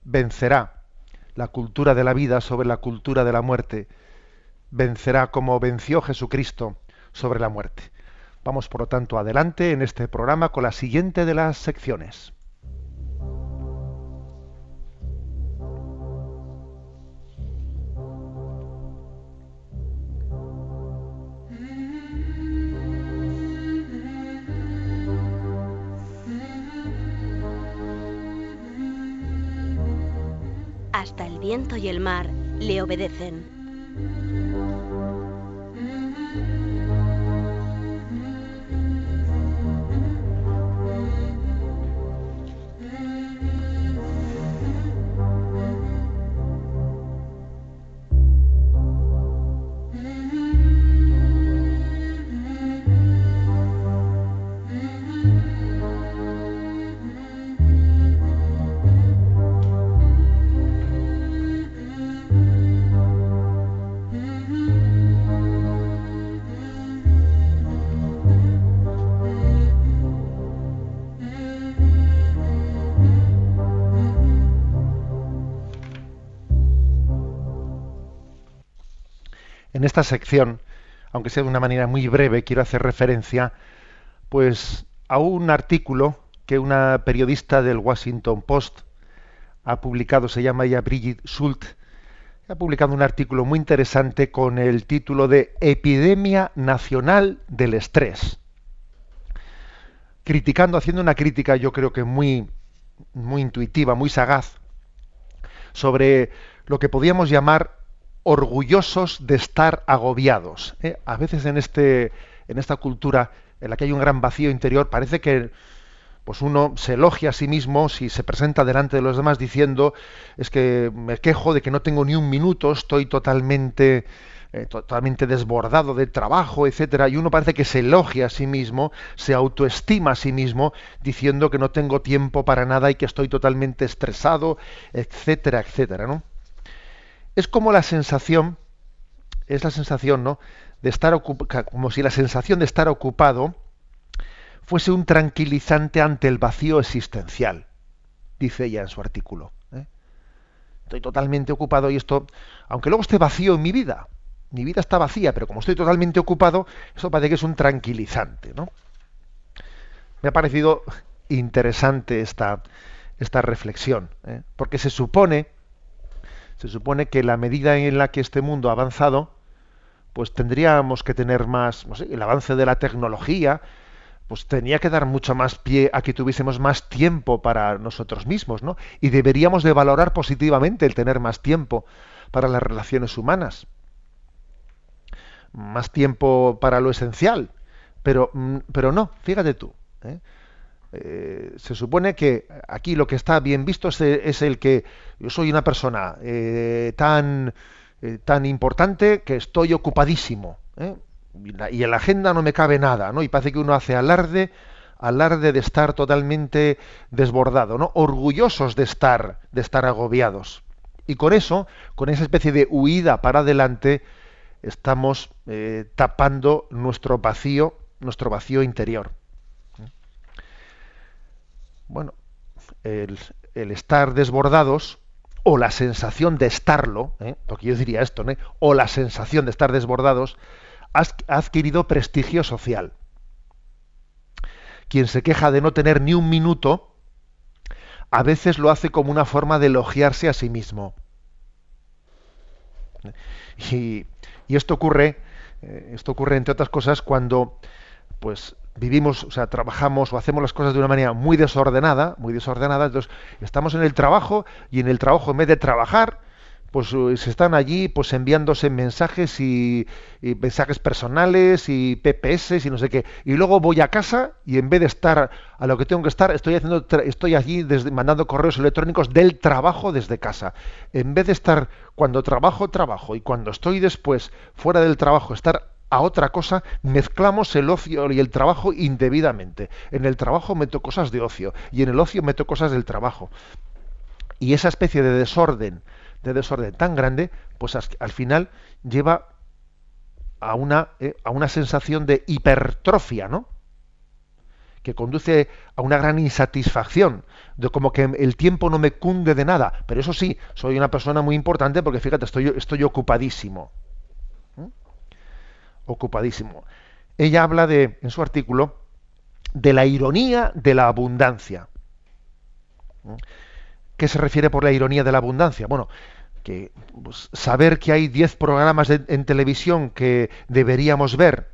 [0.04, 0.84] vencerá
[1.34, 3.88] la cultura de la vida sobre la cultura de la muerte,
[4.70, 6.78] vencerá como venció Jesucristo
[7.12, 7.82] sobre la muerte.
[8.48, 12.32] Vamos, por lo tanto, adelante en este programa con la siguiente de las secciones.
[30.94, 33.57] Hasta el viento y el mar le obedecen.
[80.00, 80.60] Esta sección,
[81.10, 83.52] aunque sea de una manera muy breve, quiero hacer referencia
[84.28, 88.82] pues a un artículo que una periodista del Washington Post
[89.64, 91.64] ha publicado, se llama ella Brigitte Schult,
[92.48, 98.38] ha publicado un artículo muy interesante con el título de Epidemia Nacional del Estrés.
[100.22, 102.48] Criticando, haciendo una crítica yo creo que muy,
[103.14, 104.58] muy intuitiva, muy sagaz,
[105.72, 106.30] sobre
[106.66, 107.77] lo que podíamos llamar
[108.28, 110.76] orgullosos de estar agobiados.
[110.82, 110.98] ¿eh?
[111.06, 112.12] A veces en, este,
[112.46, 113.30] en esta cultura
[113.62, 115.50] en la que hay un gran vacío interior, parece que
[116.24, 119.94] pues uno se elogia a sí mismo si se presenta delante de los demás diciendo
[120.36, 124.04] es que me quejo de que no tengo ni un minuto, estoy totalmente
[124.52, 128.92] eh, totalmente desbordado de trabajo, etcétera, y uno parece que se elogia a sí mismo,
[129.14, 133.28] se autoestima a sí mismo diciendo que no tengo tiempo para nada y que estoy
[133.28, 134.58] totalmente estresado,
[134.92, 136.22] etcétera, etcétera, ¿no?
[137.38, 138.58] Es como la sensación,
[139.46, 140.40] es la sensación, ¿no?
[140.82, 143.54] De estar como si la sensación de estar ocupado
[144.64, 147.68] fuese un tranquilizante ante el vacío existencial,
[148.40, 149.52] dice ella en su artículo.
[149.70, 149.86] ¿eh?
[150.82, 152.26] Estoy totalmente ocupado y esto,
[152.66, 154.08] aunque luego esté vacío en mi vida,
[154.50, 156.66] mi vida está vacía, pero como estoy totalmente ocupado,
[156.96, 158.68] eso parece que es un tranquilizante, ¿no?
[160.22, 160.82] Me ha parecido
[161.28, 162.64] interesante esta,
[163.20, 164.42] esta reflexión, ¿eh?
[164.56, 165.56] porque se supone
[166.58, 169.30] se supone que la medida en la que este mundo ha avanzado,
[170.12, 173.60] pues tendríamos que tener más, el avance de la tecnología,
[174.26, 178.62] pues tenía que dar mucho más pie a que tuviésemos más tiempo para nosotros mismos,
[178.62, 178.76] ¿no?
[179.00, 181.86] Y deberíamos de valorar positivamente el tener más tiempo
[182.30, 183.66] para las relaciones humanas,
[185.52, 187.50] más tiempo para lo esencial,
[188.02, 189.72] pero, mm, pero no, fíjate tú.
[190.02, 190.18] ¿eh?
[190.90, 194.84] Eh, se supone que aquí lo que está bien visto es, el que
[195.18, 197.52] yo soy una persona eh, tan,
[198.00, 200.56] eh, tan importante que estoy ocupadísimo
[201.70, 203.22] y, en la agenda no me cabe nada ¿no?
[203.22, 204.50] y parece que uno hace alarde
[204.96, 206.78] alarde de estar totalmente
[207.10, 210.62] desbordado no orgullosos de estar de estar agobiados.
[211.06, 211.66] Y con eso
[211.96, 214.02] con esa especie de huida para adelante
[214.62, 215.28] estamos
[215.96, 219.12] tapando nuestro vacío nuestro vacío interior
[221.88, 222.14] bueno,
[222.84, 223.18] el,
[223.54, 224.98] estar desbordados
[225.42, 227.34] o la sensación de estarlo, ¿eh?
[227.46, 228.24] porque yo diría esto,
[228.58, 230.36] o la sensación de estar desbordados,
[230.92, 232.92] ha adquirido prestigio social.
[234.88, 236.94] Quien se queja de no tener ni un minuto,
[238.10, 240.94] a veces lo hace como una forma de elogiarse a sí mismo.
[243.70, 244.06] Y,
[244.48, 245.18] esto ocurre,
[245.62, 247.58] eh, esto ocurre entre otras cosas cuando,
[248.18, 252.32] pues, vivimos, o sea, trabajamos o hacemos las cosas de una manera muy desordenada, muy
[252.32, 253.10] desordenada, entonces
[253.40, 256.20] estamos en el trabajo y en el trabajo en vez de trabajar,
[256.70, 259.86] pues eh, se están allí pues enviándose mensajes y,
[260.20, 263.04] mensajes personales y PPS y no sé qué.
[263.24, 266.08] Y luego voy a casa y en vez de estar a lo que tengo que
[266.08, 270.54] estar, estoy haciendo estoy allí desde, mandando correos electrónicos del trabajo desde casa.
[270.92, 275.77] En vez de estar cuando trabajo, trabajo y cuando estoy después fuera del trabajo, estar
[275.90, 279.70] a otra cosa, mezclamos el ocio y el trabajo indebidamente.
[279.90, 283.30] En el trabajo meto cosas de ocio y en el ocio meto cosas del trabajo.
[284.38, 285.82] Y esa especie de desorden,
[286.22, 288.50] de desorden tan grande, pues al final
[288.82, 289.28] lleva
[290.40, 293.48] a una, eh, a una sensación de hipertrofia, ¿no?
[294.82, 297.24] que conduce a una gran insatisfacción,
[297.56, 299.84] de como que el tiempo no me cunde de nada.
[299.86, 303.72] Pero eso sí, soy una persona muy importante porque fíjate, estoy, estoy ocupadísimo.
[305.88, 306.64] Ocupadísimo.
[307.16, 308.76] Ella habla de, en su artículo,
[309.54, 311.68] de la ironía de la abundancia.
[313.02, 313.14] ¿Mm?
[313.96, 315.66] ¿Qué se refiere por la ironía de la abundancia?
[315.66, 315.88] Bueno,
[316.44, 316.70] que
[317.02, 321.48] pues, saber que hay 10 programas en televisión que deberíamos ver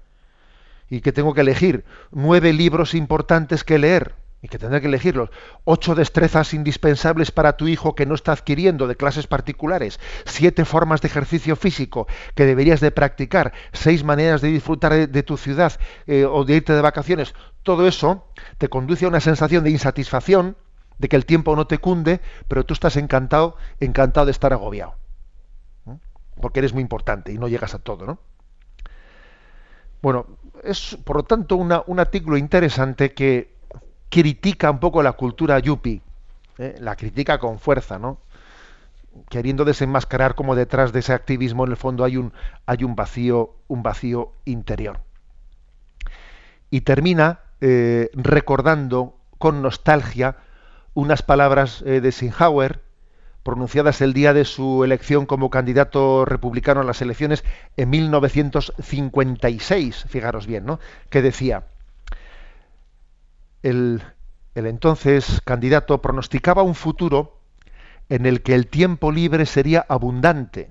[0.91, 4.15] y que tengo que elegir nueve libros importantes que leer
[4.45, 5.31] y que tendré que elegirlos,
[5.65, 11.01] ocho destrezas indispensables para tu hijo que no está adquiriendo de clases particulares, siete formas
[11.01, 15.73] de ejercicio físico que deberías de practicar, seis maneras de disfrutar de, tu ciudad
[16.07, 18.29] eh, o de irte de vacaciones, todo eso
[18.59, 20.59] te conduce a una sensación de insatisfacción,
[20.99, 24.95] de que el tiempo no te cunde, pero tú estás encantado, encantado de estar agobiado,
[26.43, 28.19] porque eres muy importante y no llegas a todo, ¿no?
[30.03, 30.27] Bueno,
[30.63, 33.54] es por lo tanto un artículo interesante que
[34.15, 36.01] critica un poco la cultura yuppie,
[36.59, 36.77] ¿eh?
[36.79, 38.19] la critica con fuerza, ¿no?
[39.29, 42.33] queriendo desenmascarar como detrás de ese activismo en el fondo hay un,
[42.95, 45.01] vacío, un vacío interior.
[46.71, 50.37] Y termina eh, recordando con nostalgia
[50.95, 52.85] unas palabras eh, de Sinhauer
[53.43, 57.43] pronunciadas el día de su elección como candidato republicano a las elecciones
[57.77, 60.79] en 1956, fijaros bien, ¿no?
[61.11, 61.65] Que decía,
[63.65, 64.03] el,
[64.55, 67.41] entonces candidato pronosticaba un futuro
[68.11, 70.71] en el que el tiempo libre sería abundante,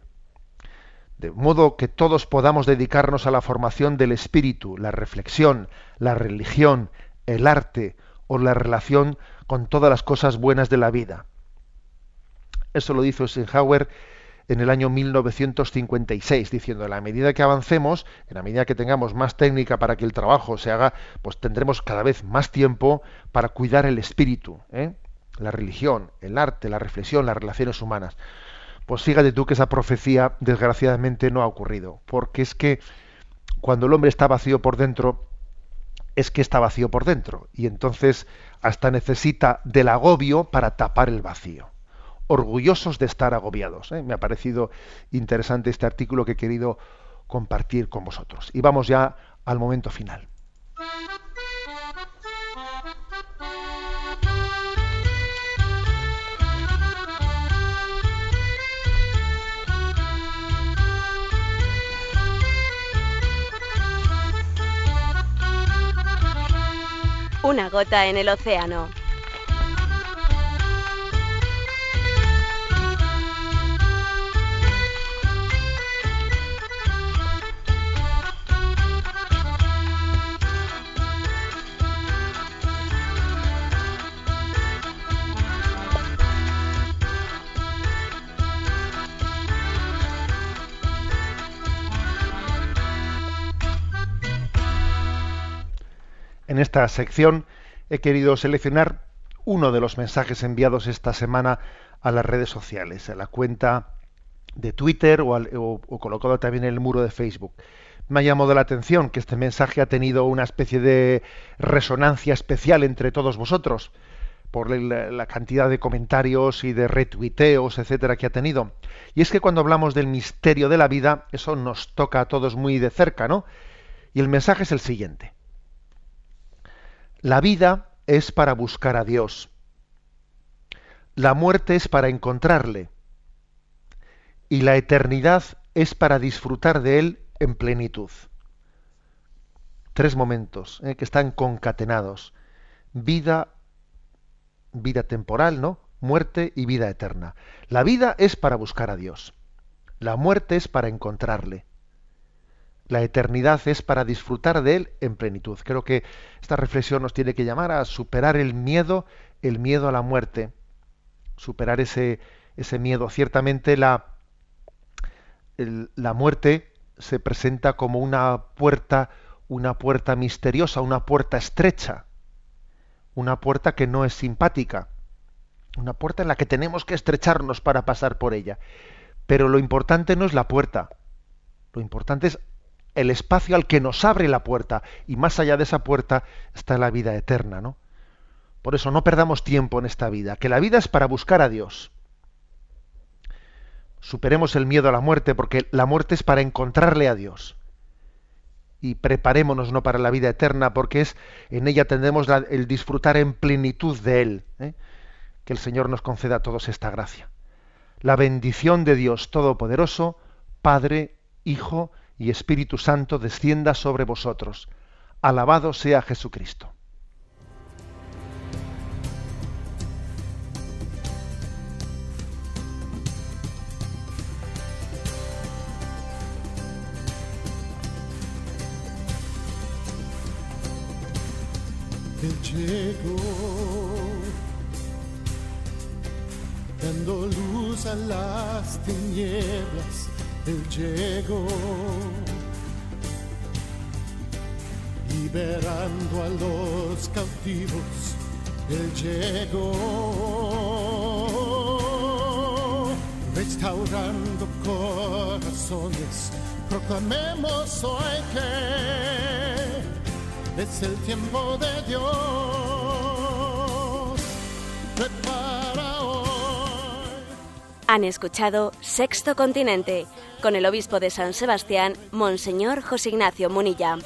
[1.18, 6.91] de modo que todos podamos dedicarnos a la formación del espíritu, la reflexión, la religión,
[7.26, 7.96] el arte
[8.28, 9.18] o la relación
[9.48, 11.26] con todas las cosas buenas de la vida.
[12.74, 13.89] Eso lo dijo Eisenhower
[14.48, 19.14] en el año 1956, diciendo, en la medida que avancemos, en la medida que tengamos
[19.14, 23.50] más técnica para que el trabajo se haga, pues tendremos cada vez más tiempo para
[23.50, 24.94] cuidar el espíritu, ¿eh?
[25.38, 28.18] la religión, el arte, la reflexión, las relaciones humanas.
[28.86, 32.80] Pues fíjate tú que esa profecía, desgraciadamente, no ha ocurrido, porque es que
[33.62, 35.26] cuando el hombre está vacío por dentro,
[36.16, 38.28] es que está vacío por dentro, y entonces
[38.62, 41.72] hasta necesita del agobio para tapar el vacío
[42.28, 43.91] orgullosos de estar agobiados.
[43.91, 44.03] ¿eh?
[44.03, 44.71] Me ha parecido
[45.11, 46.78] interesante este artículo que he querido
[47.28, 48.49] compartir con vosotros.
[48.53, 49.15] Y vamos ya
[49.45, 50.28] al momento final.
[67.43, 69.03] Una gota en el océano.
[96.54, 97.47] En esta sección
[97.89, 99.08] he querido seleccionar
[99.43, 101.58] uno de los mensajes enviados esta semana
[101.99, 103.95] a las redes sociales, a la cuenta
[104.54, 107.54] de Twitter o, colocado también en el muro de Facebook.
[108.08, 111.24] Me ha llamado la atención que este mensaje ha tenido una especie de
[111.58, 113.91] resonancia especial entre todos vosotros
[114.51, 118.74] por la, la, cantidad de comentarios y de retuiteos, etcétera, que ha tenido.
[119.16, 122.56] Y es que cuando hablamos del misterio de la vida, eso nos toca a todos
[122.56, 123.43] muy de cerca, ¿no?
[124.14, 125.32] Y el mensaje es el siguiente.
[127.24, 129.49] La vida es para buscar a Dios.
[131.15, 132.89] La muerte es para encontrarle.
[134.49, 135.41] Y la eternidad
[135.74, 138.09] es para disfrutar de Él en plenitud.
[139.93, 142.34] Tres momentos eh, que están concatenados.
[142.91, 143.53] Vida,
[144.74, 145.80] vida temporal, ¿no?
[146.01, 147.36] Muerte y vida eterna.
[147.69, 149.34] La vida es para buscar a Dios.
[149.97, 151.63] La muerte es para encontrarle
[152.88, 155.57] la eternidad es para disfrutar de él en plenitud.
[155.63, 156.03] Creo que
[156.41, 159.05] esta reflexión nos tiene que llamar a superar el miedo,
[159.41, 160.51] el miedo a la muerte,
[161.38, 162.19] superar ese,
[162.57, 163.09] ese miedo.
[163.09, 164.05] Ciertamente la,
[165.57, 169.09] la muerte se presenta como una puerta,
[169.47, 172.05] una puerta misteriosa, una puerta estrecha,
[173.15, 174.89] una puerta que no es simpática,
[175.77, 178.59] una puerta en la que tenemos que estrecharnos para pasar por ella.
[179.25, 180.89] Pero lo importante no es la puerta,
[181.73, 182.39] lo importante es
[182.96, 186.24] el espacio al que nos abre la puerta, y más allá de esa puerta
[186.54, 187.78] está la vida eterna, ¿no?
[188.62, 191.50] Por eso no perdamos tiempo en esta vida, que la vida es para buscar a
[191.50, 191.91] Dios.
[194.00, 197.56] Superemos el miedo a la muerte, porque la muerte es para encontrarle a Dios.
[198.82, 201.16] Y preparémonos no para la vida eterna, porque es
[201.50, 204.44] en ella tendremos el disfrutar en plenitud de Él.
[204.60, 204.74] ¿eh?
[205.46, 207.30] Que el Señor nos conceda a todos esta gracia.
[208.02, 210.18] La bendición de Dios Todopoderoso,
[210.62, 211.16] Padre,
[211.46, 214.70] Hijo y Espíritu Santo descienda sobre vosotros.
[215.22, 216.74] Alabado sea Jesucristo.
[236.82, 240.12] Dando luz a las tinieblas
[240.46, 241.48] él llegó,
[245.10, 248.16] liberando a los cautivos.
[248.70, 249.74] Él llegó,
[253.36, 256.32] restaurando corazones.
[256.70, 258.50] Proclamemos hoy que
[260.62, 262.72] es el tiempo de Dios.
[267.88, 270.05] Han escuchado Sexto Continente
[270.41, 273.97] con el obispo de San Sebastián, Monseñor José Ignacio Munilla.